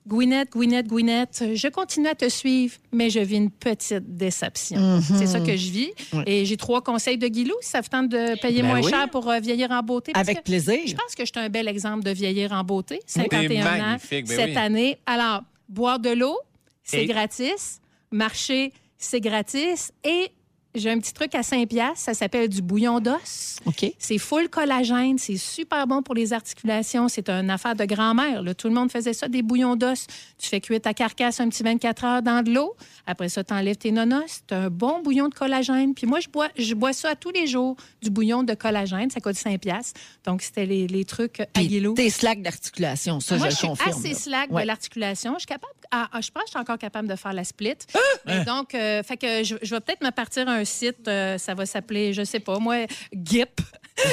[0.08, 5.00] Gwyneth, Gwyneth, Gwyneth, je continue à te suivre, mais je vis une petite déception.
[5.02, 5.90] C'est ça que je vis.
[6.26, 8.90] Et j'ai trois conseils de Guilou, ça vous tente de payer Ben moins oui.
[8.90, 10.12] cher pour euh, vieillir en beauté?
[10.12, 10.78] parce Avec que plaisir.
[10.86, 12.98] Je pense que je suis un bel exemple de vieillir en beauté.
[13.00, 14.56] T'es 51 ans magnifique, ben cette oui.
[14.56, 14.98] année.
[15.06, 16.38] Alors, boire de l'eau,
[16.82, 17.80] c'est Et- gratis.
[18.10, 19.92] Marcher, c'est gratis.
[20.02, 20.30] Et
[20.74, 23.56] j'ai un petit truc à 5 piastres, ça s'appelle du bouillon d'os.
[23.66, 23.92] OK.
[23.98, 27.08] C'est full collagène, c'est super bon pour les articulations.
[27.08, 28.42] C'est une affaire de grand-mère.
[28.56, 30.06] Tout le monde faisait ça, des bouillons d'os.
[30.38, 32.76] Tu fais cuire ta carcasse un petit 24 heures dans de l'eau.
[33.06, 34.42] Après ça, tu enlèves tes nonos.
[34.46, 35.94] Tu un bon bouillon de collagène.
[35.94, 39.10] Puis moi, je bois, je bois ça tous les jours, du bouillon de collagène.
[39.10, 40.00] Ça coûte 5 piastres.
[40.24, 41.94] Donc, c'était les, les trucs à Guilou.
[41.94, 43.90] tes slacks d'articulation, ça, Moi, je je le suis confirme.
[43.98, 44.14] assez là.
[44.14, 44.62] slack Ouais.
[44.62, 45.34] de l'articulation.
[45.34, 45.72] Je suis capable.
[45.90, 47.74] ah, ah, je pense que je suis encore capable de faire la split.
[47.94, 48.40] Hein?
[48.40, 51.06] Et donc, euh, fait que je, je vais peut-être me partir un site.
[51.08, 53.60] euh, ça va s'appeler, je sais pas, moi, GIP.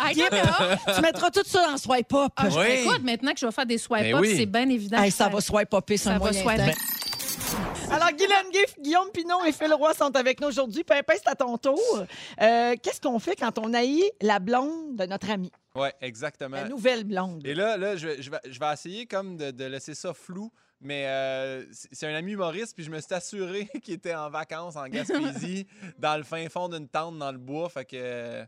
[0.00, 0.94] I don't know.
[0.94, 2.32] Tu mettras tout ça dans Swipe Up.
[2.36, 2.66] Ah, je- Oui.
[2.84, 4.34] Écoute, maintenant que je vais faire des swipe Ben up, oui.
[4.36, 5.02] c'est bien évident.
[5.02, 6.68] Hey, que ça va swipe sur ça un va moyen swipe temps.
[6.68, 6.76] up.
[7.90, 10.84] Alors, Guylaine Giff, Guillaume Pinon et Phil Roy sont avec nous aujourd'hui.
[10.84, 11.78] Pimpin, c'est à ton tour.
[12.40, 15.50] Euh, Qu'est-ce qu'on fait quand on haït la blonde de notre ami?
[15.74, 16.56] Ouais, exactement.
[16.56, 17.44] La nouvelle blonde.
[17.44, 20.14] Et là, là je, vais, je vais- je vais essayer comme de, de laisser ça
[20.14, 24.30] flou, mais euh, c'est un ami humoriste, puis je me suis assuré qu'il était en
[24.30, 25.66] vacances en Gaspésie,
[25.98, 27.68] dans le fin fond d'une tente dans le bois.
[27.68, 28.44] Fait que.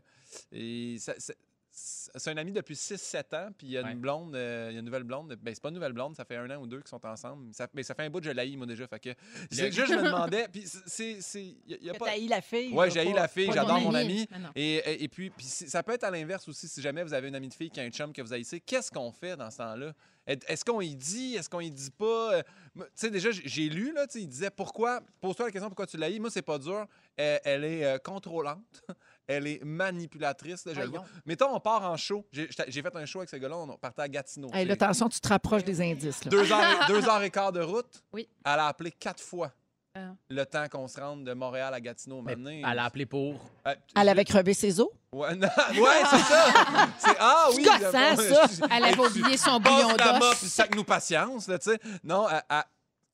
[1.75, 3.91] c'est un ami depuis 6-7 ans, puis il y a Ouais.
[3.93, 5.35] une blonde, euh, il y a une nouvelle blonde.
[5.41, 7.51] Ben, c'est pas une nouvelle blonde, ça fait un an ou deux qu'ils sont ensemble.
[7.53, 8.85] Ça, mais ça fait un bout de je l'haïs, moi, déjà.
[8.87, 9.09] Fait que,
[9.51, 11.17] juste, je me demandais, puis c'est.
[11.67, 12.15] y a- y pas.
[12.29, 12.71] la fille.
[12.73, 14.27] Ouais, là, j'ai haï pas- la fille, j'adore mon ami.
[14.31, 14.45] ami.
[14.45, 14.51] Ah.
[14.55, 16.67] Et, et, et puis, ça peut être à l'inverse aussi.
[16.67, 18.59] Si jamais vous avez une amie de fille qui a un chum que vous haïssez,
[18.59, 19.93] qu'est-ce qu'on fait dans ce temps-là?
[20.25, 21.35] Est- Est-ce qu'on y dit?
[21.35, 22.35] Est-ce qu'on y dit pas?
[22.35, 22.43] Euh,
[22.75, 25.85] Tu sais, déjà, j'ai- lu, là, tu sais, il disait pourquoi, pose-toi la question pourquoi
[25.85, 26.19] tu l'haïs.
[26.19, 26.87] Moi, c'est pas dur.
[27.17, 28.57] Elle, elle est euh, contrôlante.
[29.27, 30.65] Elle est manipulatrice.
[30.65, 30.99] Là, je le vois.
[30.99, 31.13] Voyons.
[31.25, 32.25] Mettons, on part en show.
[32.31, 33.55] J'ai fait un show avec ce gars-là.
[33.57, 34.49] On partait à Gatineau.
[34.49, 36.25] Hey, C'est là, attention, tu te rapproches des indices.
[36.25, 36.29] Là.
[36.31, 38.03] deux, heures, et- deux heures et quart de route.
[38.11, 38.27] Oui.
[38.45, 39.53] Elle a appelé quatre fois
[39.95, 40.13] Ah.
[40.29, 42.21] le temps qu'on se rende de Montréal à Gatineau.
[42.21, 43.39] Mais Maintenant, elle a appelé pour.
[43.65, 44.89] Euh, Elle avait crevé ses os?
[45.13, 45.47] Ouais, non,
[45.81, 46.53] ouais, c'est ça.
[46.97, 47.63] C'est ah oui.
[47.63, 48.67] gossant, je- ça.
[48.71, 50.39] Elle avait oublié son bouillon d'os.
[50.39, 51.79] puis sac nous patience, là, tu sais.
[52.03, 52.65] Non, à- à-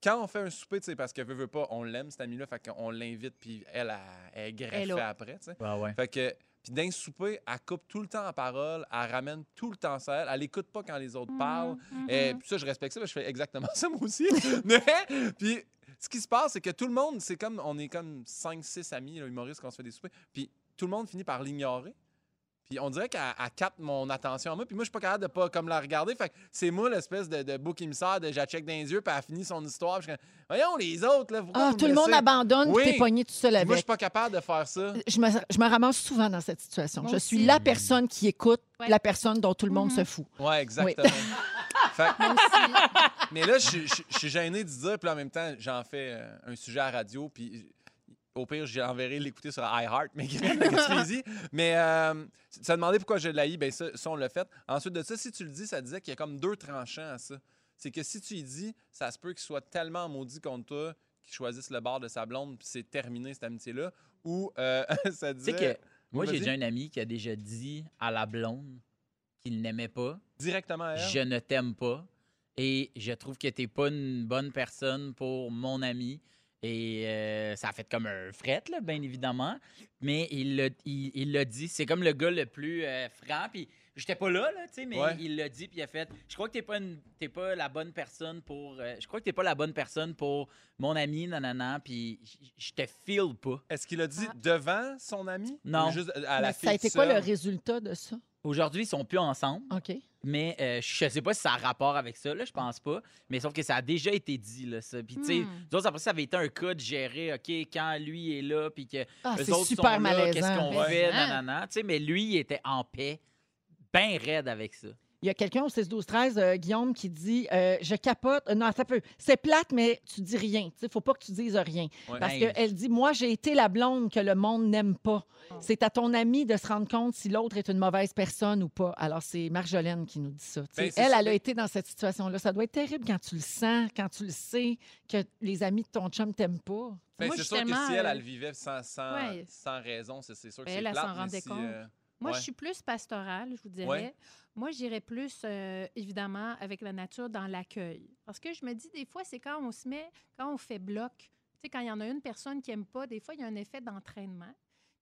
[0.02, 2.22] quand on fait un souper, tu sais, parce que veut, veut pas, on l'aime, cette
[2.22, 3.98] amie-là, fait qu'on l'invite, puis elle, elle,
[4.34, 5.58] elle est greffée après, tu sais.
[5.60, 5.94] Ouais, ouais.
[5.94, 6.34] Fait que,
[6.64, 10.00] puis d'un souper, elle coupe tout le temps la parole, elle ramène tout le temps
[10.00, 11.76] ça, elle, elle écoute pas quand les autres parlent.
[11.92, 12.10] Mhm.
[12.10, 14.28] Et puis ça, je respecte ça, parce que je fais exactement ça, moi aussi.
[14.66, 14.82] Mais,
[15.38, 15.60] puis
[16.00, 18.94] ce qui se passe, c'est que tout le monde, c'est comme, on est comme 5-6
[18.94, 21.44] amis, là, humoristes, quand on se fait des soupers, puis tout le monde finit par
[21.44, 21.94] l'ignorer.
[22.70, 24.64] Puis on dirait qu'elle elle capte mon attention à moi.
[24.64, 26.14] Puis moi, je suis pas capable de pas comme la regarder.
[26.14, 29.12] Fait que c'est moi l'espèce de, de bouc émissaire de j'achèque dans les yeux, puis
[29.18, 29.98] elle finit son histoire.
[30.00, 31.42] Puis je suis comme, voyons les autres, là.
[31.42, 32.84] pourquoi Ah, tout le monde abandonne, Oui.
[32.84, 33.78] puis t'es pogné tout seul Puis Moi, je avec.
[33.80, 34.94] suis pas capable de faire ça.
[35.08, 37.02] Je me, je me ramasse souvent dans cette situation.
[37.02, 38.88] Moi je suis la personne qui écoute Ouais.
[38.88, 39.96] la personne dont tout le monde Mhm.
[39.98, 40.26] se fout.
[40.40, 41.08] Ouais, exactement.
[41.94, 45.54] Fait que- mais là, je, je- je suis gêné de dire, puis en même temps,
[45.58, 47.68] j'en fais euh, un sujet à la radio, puis
[48.36, 50.28] au pire, j'enverrai l'écouter sur iHeart, mais.
[51.52, 54.48] Mais euh, ça demandait pourquoi je l'haïs, bien ça, ça, on l'a fait.
[54.68, 57.10] Ensuite de ça, si tu le dis, ça disait qu'il y a comme deux tranchants
[57.10, 57.36] à ça.
[57.76, 60.96] C'est que si tu y dis, ça se peut qu'il soit tellement maudit contre toi
[61.24, 63.92] qu'il choisisse le bord de sa blonde, puis c'est terminé cette amitié-là.
[64.24, 65.54] Ou euh, ça disait...
[65.54, 65.78] que
[66.12, 68.80] moi, j'ai déjà un ami qui a déjà dit à la blonde
[69.40, 70.20] qu'il n'aimait pas.
[70.40, 71.10] Directement à elle?
[71.10, 72.06] Je ne t'aime pas
[72.58, 76.20] et je trouve que t'es pas une bonne personne pour mon ami.
[76.62, 79.58] Et euh, ça a fait comme un fret, là, bien évidemment.
[80.02, 81.68] Mais il l'a il, il l'a dit.
[81.70, 83.48] C'est comme le gars le plus euh, franc.
[83.52, 85.16] Puis j'étais pas là, là, tu sais, mais Ouais.
[85.22, 85.70] il l'a dit.
[85.70, 87.00] Puis il a fait Je crois que t'es pas, une-
[87.34, 88.78] pas la bonne personne pour.
[88.80, 91.80] euh, je crois que t'es pas la bonne personne pour mon ami, nanana.
[91.84, 93.64] Puis j- je te feel pas.
[93.70, 94.34] Est-ce qu'il a dit Ah.
[94.36, 95.58] devant son ami?
[95.64, 95.88] Non.
[95.88, 98.18] Ou juste à la Mais fille ça a été quoi le résultat de ça?
[98.44, 99.66] Aujourd'hui, ils sont plus ensemble.
[99.76, 99.96] OK.
[100.24, 103.02] Mais euh, je sais pas si ça a rapport avec ça, là, je pense pas.
[103.30, 105.02] Mais sauf que ça a déjà été dit, là, ça.
[105.02, 105.48] Puis, tu sais, Hmm.
[105.72, 108.70] nous autres, après ça, avait été un cas de gérer, OK, quand lui est là,
[108.70, 111.12] puis que Ah, eux autres super sont là, qu'est-ce qu'on Mais fait, hein?
[111.28, 111.68] nanana.
[111.68, 113.22] Tu sais, mais lui, il était en paix,
[113.94, 114.90] bien raide avec ça.
[115.22, 118.42] Il y a quelqu'un au 6-12-13, euh, Guillaume, qui dit euh, Je capote.
[118.50, 119.02] euh, non, ça peut.
[119.18, 120.70] C'est plate, mais tu dis rien.
[120.82, 121.88] Il faut pas que tu dises rien.
[122.08, 122.20] Ouais.
[122.20, 125.26] Parce Ben, qu'elle dit Moi, j'ai été la blonde que le monde n'aime pas.
[125.52, 125.56] Oh.
[125.60, 128.70] C'est à ton ami de se rendre compte si l'autre est une mauvaise personne ou
[128.70, 128.92] pas.
[128.98, 130.62] Alors, c'est Marjolaine qui nous dit ça.
[130.78, 132.40] Ben, elle, ça, elle a été dans cette situation-là.
[132.40, 134.78] Ça doit être terrible quand tu le sens, quand tu le sais,
[135.10, 136.92] que les amis de ton chum t'aiment pas.
[137.18, 139.44] Ben, c'est sûr que si elle, elle vivait sans, sans, Ouais.
[139.50, 141.06] sans raison, c'est sûr que Ben, c'est elle, elle plate.
[141.08, 141.66] s'en rendait si, compte.
[142.20, 142.38] Moi, Ouais.
[142.38, 143.88] je suis plus pastorale, je vous dirais.
[143.88, 144.16] Ouais.
[144.56, 148.10] Moi, j'irais plus, euh, évidemment, avec la nature dans l'accueil.
[148.26, 150.80] Parce que je me dis, des fois, c'est quand on se met, quand on fait
[150.80, 151.14] bloc.
[151.18, 151.30] Tu
[151.64, 153.44] sais, quand il y en a une personne qui n'aime pas, des fois, il y
[153.44, 154.54] a un effet d'entraînement.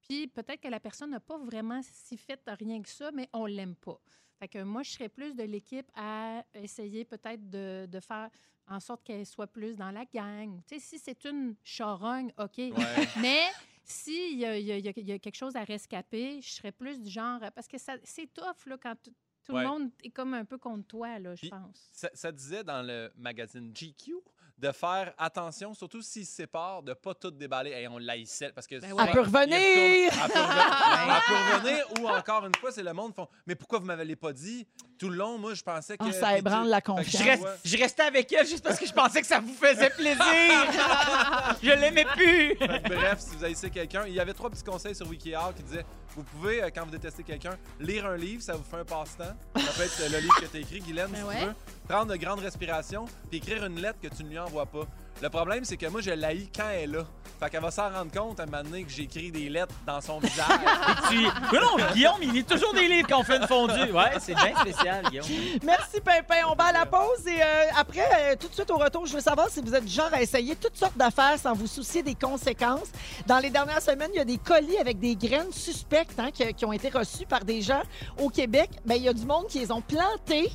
[0.01, 3.45] Puis peut-être que la personne n'a pas vraiment si fait rien que ça, mais on
[3.45, 3.99] l'aime pas.
[4.39, 8.29] Fait que moi, je serais plus de l'équipe à essayer peut-être de, de faire
[8.67, 10.61] en sorte qu'elle soit plus dans la gang.
[10.67, 12.57] Tu sais, si c'est une charogne, OK.
[12.57, 12.73] Ouais.
[13.21, 13.41] Mais
[13.87, 17.39] s'il y, y a- y y quelque chose à rescaper, je serais plus du genre.
[17.55, 18.95] Parce que ça- c'est tough là, quand
[19.43, 19.61] tout Ouais.
[19.63, 21.89] le monde est comme un peu contre toi, là, je Puis, pense.
[21.93, 24.15] Ça, ça disait dans le magazine GQ
[24.57, 27.71] de faire attention, surtout s'ils se séparent, de pas tout déballer.
[27.71, 28.79] Et on l'haïssait parce que.
[28.79, 29.09] Ben souvent, ouais.
[29.09, 29.57] Elle peut revenir!
[29.57, 30.67] Elle peut revenir.
[31.07, 33.85] Elle peut revenir, ou encore une fois, c'est le monde qui font Mais pourquoi vous
[33.85, 34.67] m'avez l'avez pas dit?
[34.97, 36.03] Tout le long, moi, je pensais que.
[36.07, 37.21] Ah, ça ébranle la confiance.
[37.21, 37.51] Je, reste- Ouais.
[37.63, 40.23] je restais avec elle juste parce que je pensais que ça vous faisait plaisir.
[41.61, 42.55] je l'aimais plus.
[42.55, 45.85] Bref, si vous haïssez quelqu'un, il y avait trois petits conseils sur WikiHow qui disaient
[46.17, 49.35] vous pouvez, euh, quand vous détestez quelqu'un, lire un livre, ça vous fait un passe-temps.
[49.55, 51.39] Ça peut être le livre que tu as écrit, Guylaine, Ben si ouais.
[51.39, 51.53] tu veux.
[51.87, 54.87] Prendre de grandes respirations, puis écrire une lettre que tu ne lui envoies pas.
[55.21, 57.03] Le problème, c'est que moi, je l'haïs quand elle est là.
[57.39, 60.01] Fait qu'elle va s'en rendre compte à un moment donné que j'écris des lettres dans
[60.01, 60.47] son visage.
[60.89, 61.21] Et tu...
[61.51, 63.91] Mais non, Guillaume, il lit toujours des livres quand on fait une fondue.
[63.91, 65.25] Ouais, c'est bien spécial, Guillaume.
[65.63, 66.47] Merci, Pimpin.
[66.51, 67.45] On va à la pause et euh,
[67.77, 70.09] après, euh, tout de suite au retour, je veux savoir si vous êtes du genre
[70.11, 72.87] à essayer toutes sortes d'affaires sans vous soucier des conséquences.
[73.27, 76.51] Dans les dernières semaines, il y a des colis avec des graines suspectes hein, qui,
[76.55, 77.81] qui ont été reçues par des gens
[78.19, 78.69] au Québec.
[78.85, 80.51] Ben, il y a du monde qui les ont plantées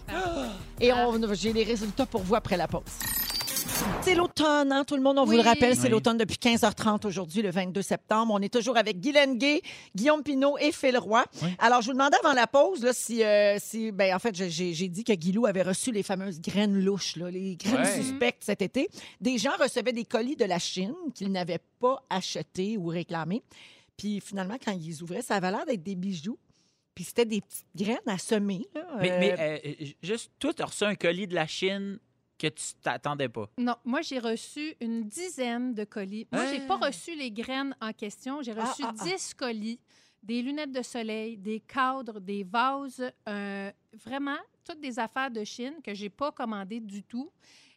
[0.80, 2.82] et on- j'ai les résultats pour vous après la pause.
[4.02, 4.84] C'est l'automne, hein?
[4.84, 5.88] tout le monde, on vous le rappelle, c'est Oui.
[5.90, 8.34] l'automne depuis 15h30 aujourd'hui, le 22 septembre.
[8.34, 9.62] On est toujours avec Guy Lenguet,
[9.94, 11.24] Guillaume Pinot et Phil Roy.
[11.42, 11.48] Oui.
[11.58, 14.50] Alors, je vous demandais avant la pause là, si, euh, si ben, en fait, j'ai-
[14.50, 18.02] j'ai j'ai dit que Guilou avait reçu les fameuses graines louches, là, les graines Ouais.
[18.02, 18.88] suspectes cet été.
[19.20, 23.42] Des gens recevaient des colis de la Chine qu'ils n'avaient pas achetés ou réclamés.
[23.96, 26.38] Puis finalement, quand ils les ouvraient, ça avait l'air d'être des bijoux.
[26.94, 28.66] Puis c'était des petites graines à semer.
[28.74, 31.46] là, Mais, euh, mais euh, euh, juste, toi, tu as reçu un colis de la
[31.46, 31.98] Chine
[32.42, 33.48] que tu t'attendais pas?
[33.58, 36.26] Non, moi, j'ai reçu une dizaine de colis.
[36.32, 38.42] Moi, j'ai pas reçu les graines en question.
[38.42, 39.04] J'ai Ah, reçu ah, ah.
[39.04, 39.78] 10 colis,
[40.22, 43.70] des lunettes de soleil, des cadres, des vases, euh,
[44.04, 47.30] vraiment toutes des affaires de Chine que j'ai pas commandées du tout.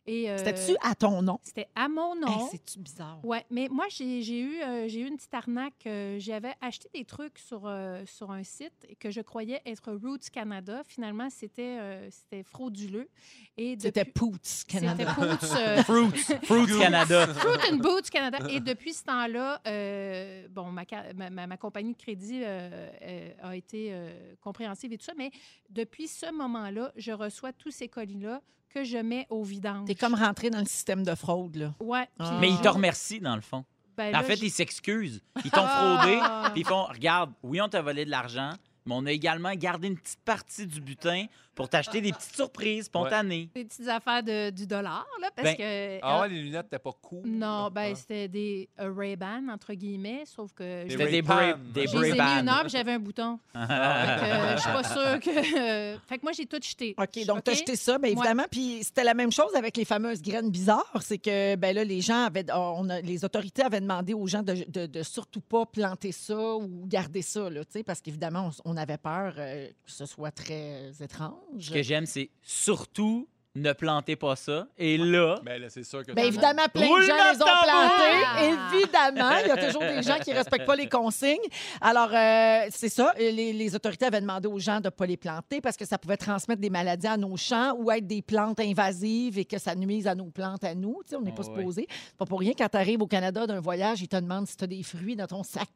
[0.07, 1.39] Et euh, C'était-tu à ton nom?
[1.41, 2.27] C'était à mon nom.
[2.27, 3.19] Hey, C'est-tu bizarre?
[3.23, 5.73] Ouais, mais moi, j'ai eu, euh, j'ai eu une petite arnaque.
[5.87, 10.29] euh, J'avais acheté des trucs sur, euh, sur un site que je croyais être Roots
[10.31, 10.83] Canada.
[10.87, 13.09] Finalement, c'était euh, c'était frauduleux.
[13.57, 15.15] Et C'était depuis- Poots, C'était Canada.
[15.15, 16.11] Poots, euh, Fruits,
[16.43, 17.27] Fruits Canada.
[17.27, 18.37] Fruit and Boots Canada.
[18.49, 20.83] Et depuis ce temps-là, euh, bon, ma,
[21.15, 25.13] ma, ma- ma compagnie de crédit euh, euh, a été euh, compréhensive et tout ça,
[25.17, 25.31] mais
[25.71, 28.41] depuis ce moment-là, je reçois tous ces colis-là
[28.75, 29.87] que je mets au vidange.
[29.87, 31.73] T'es comme rentré dans le système de fraude, là.
[31.79, 32.07] Ouais.
[32.19, 32.37] Ah.
[32.41, 33.63] Mais ils te remercient, dans le fond.
[33.97, 35.21] ben En là, fait, je- ils s'excusent.
[35.45, 36.49] Ils t'ont fraudé, Ah.
[36.51, 38.51] puis ils font Regarde, oui, on t'a volé de l'argent,
[38.85, 41.25] mais on a également gardé une petite partie du butin
[41.55, 43.49] pour t'acheter des petites surprises spontanées.
[43.55, 45.99] des petites affaires de, du dollar, là, parce Ben, que...
[46.01, 47.21] Ah ouais, les lunettes, t'es pas cool.
[47.25, 47.95] Non, ben Ah.
[47.95, 50.83] c'était des euh, Ray-Ban, entre guillemets, sauf que...
[50.89, 51.53] C'était des Ray-Ban.
[51.73, 53.39] Des Brave une j'avais un bouton.
[53.53, 55.57] Fait que, euh, je suis pas sûre que...
[55.93, 56.93] euh, fait que moi, j'ai tout jeté.
[56.97, 57.59] OK, donc tu as OK?
[57.59, 58.45] jeté ça, bien évidemment.
[58.51, 60.91] Puis c'était la même chose avec les fameuses graines bizarres.
[61.01, 62.45] C'est que, ben là, les gens avaient.
[62.53, 66.55] on a- les autorités avaient demandé aux gens de, de- de surtout pas planter ça
[66.57, 70.05] ou garder ça, là, tu sais, parce qu'évidemment, on, on avait peur euh, que ce
[70.05, 71.35] soit très étrange.
[71.59, 74.67] Ce que j'aime, c'est surtout ne plantez pas ça.
[74.77, 77.45] Et là, Ben là, c'est sûr que Bien tu- évidemment, plein de gens les ont
[77.63, 78.75] plantés.
[78.75, 81.37] Évidemment, il y a toujours des gens qui ne respectent pas les consignes.
[81.79, 83.13] Alors, euh, c'est ça.
[83.17, 85.97] Les, les autorités avaient demandé aux gens de ne pas les planter parce que ça
[85.97, 89.73] pouvait transmettre des maladies à nos champs ou être des plantes invasives et que ça
[89.73, 90.99] nuise à nos plantes à nous.
[91.05, 91.57] Tu sais, on n'est pas Ah ouais.
[91.59, 91.87] supposé.
[91.89, 94.57] C'est Pas pour rien, quand tu arrives au Canada d'un voyage, ils te demandent si
[94.57, 95.69] tu as des fruits dans ton sac.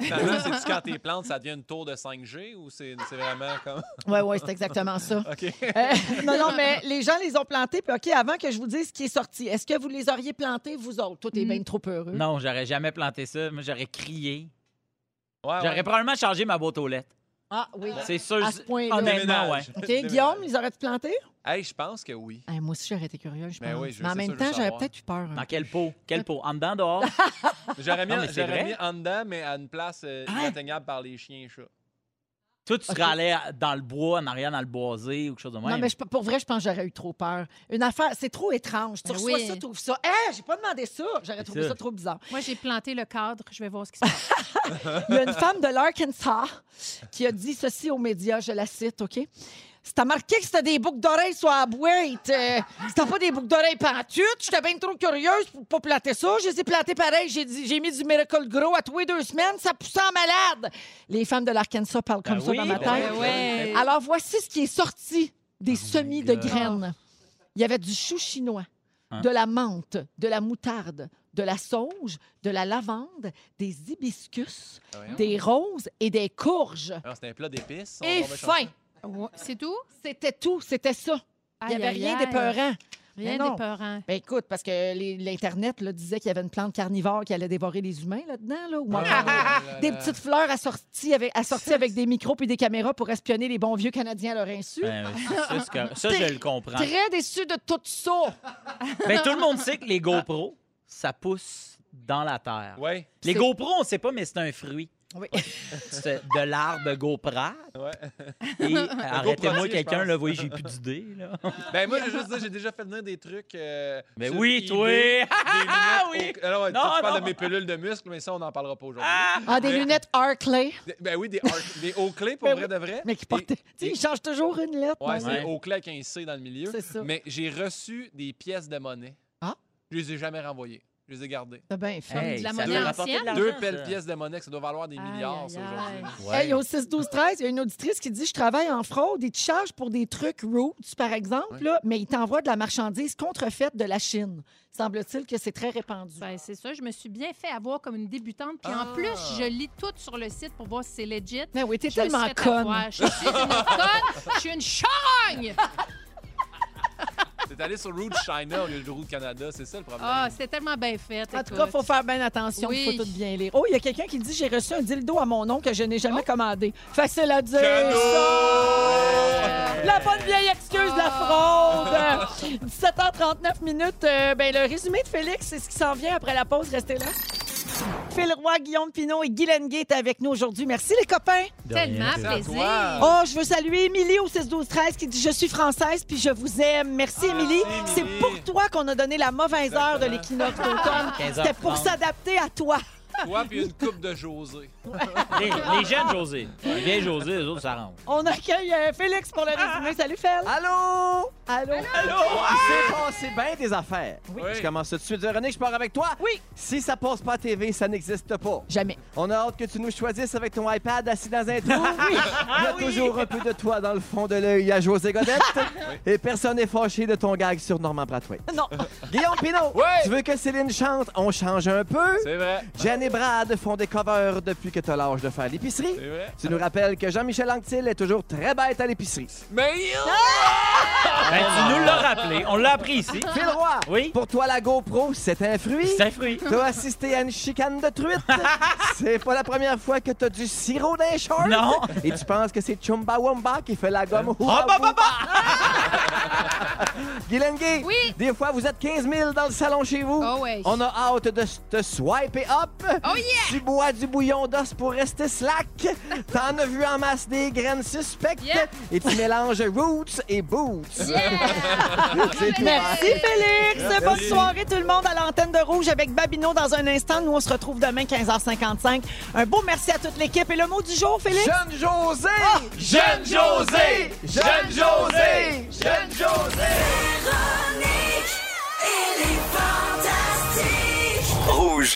[0.00, 3.54] Finalement, c'est-tu quand tes plantes, ça devient une tour de 5G ou c'est c'est vraiment
[3.64, 3.82] comme.
[4.06, 5.18] Oui, oui, c'est exactement ça.
[5.30, 5.42] OK.
[5.44, 7.82] Euh, non, non, mais les gens les ont plantés.
[7.82, 10.08] Puis, OK, avant que je vous dise ce qui est sorti, est-ce que vous les
[10.08, 11.18] auriez plantés, vous autres?
[11.20, 11.48] Toi, t'es Mm.
[11.48, 12.12] bien trop heureux.
[12.12, 13.50] non, j'aurais jamais planté ça.
[13.50, 14.48] Moi, j'aurais crié.
[15.44, 15.82] Ouais, J'aurais ouais.
[15.82, 17.08] probablement changé ma boîte aux lettres.
[17.54, 17.90] Ah, oui.
[18.06, 18.42] C'est sûr.
[18.42, 18.96] À ce point-là.
[18.96, 19.60] Honnêtement, ouais.
[19.60, 19.68] Déménage.
[19.76, 20.10] OK, Déménage.
[20.10, 21.14] Guillaume, les aurais-tu plantés?
[21.44, 22.42] Hey, je pense que oui.
[22.48, 23.82] Hey, moi aussi, j'aurais été curieuse, je Ben pense.
[23.82, 24.78] oui, je- Mais en c'est même ça, je temps, veux j'aurais savoir.
[24.78, 25.16] peut-être eu peur.
[25.16, 25.34] hein.
[25.36, 25.92] Dans quel pot?
[26.06, 26.40] Quel pot?
[26.44, 27.04] En dedans, dehors?
[27.78, 28.64] J'aurais mis, Non, mais c'est j'aurais vrai.
[28.64, 30.40] mis en dedans, mais à une place euh, Hein?
[30.40, 31.62] inatteignable par les chiens et chats.
[32.64, 35.52] Toi, tu serais allé dans le bois, en arrière, dans le boisé ou quelque chose
[35.52, 35.68] de même?
[35.70, 37.46] Non, mais je- pour vrai, je pense que j'aurais eu trop peur.
[37.70, 39.02] Une affaire, c'est trop étrange.
[39.02, 39.46] Tu Ben reçois oui.
[39.48, 39.98] ça, tu trouves ça.
[40.04, 41.04] Hé, j'ai pas demandé ça.
[41.24, 41.68] J'aurais trouvé ça.
[41.70, 42.18] ça trop bizarre.
[42.30, 43.44] Moi, j'ai planté le cadre.
[43.50, 44.30] Je vais voir ce qui se passe.
[45.08, 46.44] Il y a une femme de l'Arkansas
[47.10, 49.18] qui a dit ceci aux médias, je la cite, OK?
[49.84, 52.60] Si t'as marqué que c'était des boucles d'oreilles sur la boîte, euh,
[52.94, 56.36] t'as pas des boucles d'oreilles pantoute, j'étais bien trop curieuse pour pas planter ça.
[56.40, 57.28] Je les ai plantés pareil.
[57.28, 59.56] J'ai dit- j'ai mis du Miracle Grow à tous les deux semaines.
[59.58, 60.72] Ça poussait en malade.
[61.08, 63.12] Les femmes de l'Arkansas parlent comme Ben ça oui, dans ma ben tête.
[63.18, 63.74] ouais.
[63.76, 66.94] Alors, voici ce qui est sorti des semis de graines.
[67.56, 68.64] Il y avait du chou chinois,
[69.10, 69.20] Hein?
[69.20, 75.14] de la menthe, de la moutarde, de la sauge, de la lavande, des hibiscus, Ah,
[75.18, 76.92] des roses et des courges.
[77.04, 78.00] Alors, C'était un plat d'épices.
[78.02, 78.64] Et fin.
[79.06, 79.76] Ouais, C'est tout?
[80.04, 81.20] C'était tout, c'était ça.
[81.62, 82.26] Il n'y Aïe, avait aïe, rien aïe.
[82.26, 82.72] d'épeurant.
[83.14, 83.50] Rien Mais non.
[83.50, 84.00] d'épeurant.
[84.08, 87.34] Ben écoute, parce que les- l'Internet là, disait qu'il y avait une plante carnivore qui
[87.34, 88.68] allait dévorer les humains là-dedans.
[88.70, 89.96] Là, ou encore, Ah, euh, là, des là.
[89.98, 93.74] petites fleurs assorties avec, assorties avec des micros et des caméras pour espionner les bons
[93.74, 94.80] vieux Canadiens à leur insu.
[94.80, 95.96] Ben, ça, c'est correct.
[95.98, 96.76] Ça, je le comprends.
[96.78, 98.34] Très déçu de tout ça.
[99.06, 102.76] Ben, tout le monde sait que les GoPros, ça pousse dans la terre.
[102.78, 104.88] Ouais, Les C'est- GoPros, on ne sait pas, mais c'est un fruit.
[105.14, 105.28] Oui.
[105.90, 107.30] C'est de l'arbre GoPro.
[107.30, 107.90] ouais.
[108.60, 110.20] Et arrêtez-moi quelqu'un, là, pense.
[110.20, 111.06] voyez, j'ai plus d'idées.
[111.18, 111.32] Là.
[111.72, 113.54] Ben moi, je juste dire, j'ai déjà fait venir des trucs.
[113.54, 114.88] euh, Ben sur oui, eBay, toi!
[114.88, 116.34] Des Ah, lunettes.
[116.36, 116.40] oui!
[116.42, 117.20] au- Alors, ouais, Non, toi, tu parles non.
[117.20, 119.10] de mes pilules de muscles, mais ça, on n'en parlera pas aujourd'hui.
[119.12, 119.40] Ah!
[119.46, 122.68] Ah, des Mais- lunettes Arclay, Ben oui, des, arc- des clés pour Ben vrai oui.
[122.68, 123.02] de vrai.
[123.04, 123.56] mais qui portaient.
[123.56, 125.00] Tu sais, ils changent toujours une lettre.
[125.00, 125.60] Ouais, c'est Ouais.
[125.60, 126.70] clé avec un C dans le milieu.
[126.70, 127.02] C'est ça.
[127.02, 129.14] Mais j'ai reçu des pièces de monnaie.
[129.40, 129.54] Ah.
[129.90, 130.82] Je les ai jamais renvoyées.
[131.08, 131.62] Je les ai gardées.
[131.70, 132.18] C'est bien fait.
[132.34, 133.34] Hey, de la monnaie ancienne?
[133.34, 133.58] Deux ça.
[133.60, 136.28] belles pièces de monnaie, que ça doit valoir des Aïe, milliards, aïe, ça, aujourd'hui.
[136.28, 136.46] Ouais.
[136.46, 138.82] Hey, au 6 12 13 il y a une auditrice qui dit je travaille en
[138.84, 141.60] fraude et tu charges pour des trucs Roots par exemple Ouais.
[141.64, 144.42] là, mais ils t'envoient de la marchandise contrefaite de la Chine.
[144.70, 146.14] Semble-t-il que c'est très répandu.
[146.18, 146.72] Ben, c'est ça.
[146.72, 148.58] Je me suis bien fait avoir comme une débutante.
[148.62, 148.86] Puis Ah.
[148.88, 151.42] en plus, je lis tout sur le site pour voir si c'est legit.
[151.52, 152.66] Mais oui, t'es tellement conne.
[152.90, 154.32] Je suis une conne.
[154.36, 155.54] Je suis une charogne.
[157.56, 160.06] T'es allé sur Route China au lieu de Route Canada, c'est ça le problème.
[160.10, 161.22] Ah, c'était tellement bien fait.
[161.34, 162.96] En tout cas, il faut faire bien attention, il Oui.
[162.96, 163.50] faut tout bien lire.
[163.54, 165.72] Oh, il y a quelqu'un qui dit J'ai reçu un dildo à mon nom que
[165.74, 166.72] je n'ai jamais commandé.
[166.92, 167.60] Facile à dire.
[167.60, 167.68] Ça!
[169.84, 172.60] La bonne vieille excuse de la fraude.
[172.66, 174.04] 17h39 minutes.
[174.04, 176.68] euh, ben, le résumé de Félix, c'est ce qui s'en vient après la pause.
[176.70, 177.06] Restez là.
[178.14, 180.66] Phil Roy, Guillaume Pinot et Guy Lenguet étaient avec nous aujourd'hui.
[180.66, 181.44] Merci les copains.
[181.68, 182.62] Tellement plaisir.
[183.02, 186.18] Oh, je veux saluer Émilie au 6 12 13 qui dit je suis française puis
[186.18, 186.94] je vous aime.
[186.94, 187.62] Merci Émilie.
[187.86, 191.12] C'est pour toi qu'on a donné la mauvaise heure de l'équinoxe d'automne.
[191.18, 191.34] 15h30.
[191.34, 192.78] C'était pour s'adapter à toi.
[193.24, 194.70] Toi, puis une coupe de José.
[195.38, 196.48] Les, les jeunes José.
[196.64, 197.94] Les vieilles José, les autres, ça rentre.
[198.06, 199.94] On accueille euh, Félix pour le résumé.
[199.94, 200.40] Salut Fel.
[200.46, 201.30] Allô?
[201.46, 201.72] Allô?
[201.74, 204.18] Il s'est passé bien tes affaires.
[204.34, 204.42] Oui.
[204.54, 205.22] Je commence tout de suite.
[205.22, 206.08] René, je pars avec toi.
[206.20, 206.40] Oui.
[206.54, 208.62] Si ça passe pas à TV, ça n'existe pas.
[208.68, 208.98] Jamais.
[209.16, 211.86] On a hâte que tu nous choisisses avec ton iPad assis dans un trou.
[212.10, 215.12] Il y a toujours un peu de toi dans le fond de l'œil à José
[215.12, 215.40] Godette.
[216.06, 218.36] Et personne n'est fâché de ton gag sur Normand Bratois.
[218.54, 218.64] Non.
[219.10, 219.82] Guillaume Pinot, Oui.
[220.04, 221.10] tu veux que Céline chante?
[221.14, 222.18] On change un peu.
[222.22, 222.62] C'est vrai.
[223.12, 225.94] Brad font des covers depuis que t'as l'âge de faire l'épicerie.
[225.98, 226.32] C'est vrai.
[226.40, 229.26] Tu nous rappelles que Jean-Michel Anctil est toujours très bête à l'épicerie.
[229.52, 229.72] Mais
[231.30, 232.44] Ben, tu nous l'as rappelé.
[232.48, 233.20] On l'a appris ici.
[233.34, 234.10] Phil Roy, Oui.
[234.14, 235.88] pour toi, la GoPro, c'est un fruit.
[235.96, 236.38] C'est un fruit.
[236.48, 238.18] T'as assisté à une chicane de truite.
[238.96, 241.48] c'est pas la première fois que t'as du sirop dans les shorts.
[241.48, 241.80] Non.
[242.02, 244.34] Et tu penses que c'est Chumbawamba qui fait la gomme.
[244.38, 244.94] Oh, bah, bah, bah.
[247.28, 248.14] Guylaine Oui.
[248.18, 250.22] des fois, vous êtes 15 000 dans le salon chez vous.
[250.24, 250.60] Oh ouais.
[250.64, 252.91] On a hâte de te swiper up.
[253.04, 253.24] Oh yeah!
[253.48, 255.66] Tu bois du bouillon d'os pour rester slack.
[256.32, 258.44] T'en as vu en masse des graines suspectes.
[258.44, 258.66] Yeah.
[258.90, 260.86] Et tu mélanges roots et boots.
[261.06, 261.20] Yeah!
[262.14, 263.88] Merci Félix.
[263.88, 264.04] Merci.
[264.04, 267.20] Bonne soirée tout le monde à l'antenne de Rouge avec Babino dans un instant.
[267.20, 269.02] Nous, on se retrouve demain 15h55.
[269.34, 270.50] Un beau merci à toute l'équipe.
[270.50, 271.44] Et le mot du jour, Félix?
[271.44, 272.28] Jeune José!
[272.78, 274.12] Jeune José!
[274.24, 275.68] Jeune José!
[275.70, 276.92] Jeune José!
[281.48, 281.94] Rouge.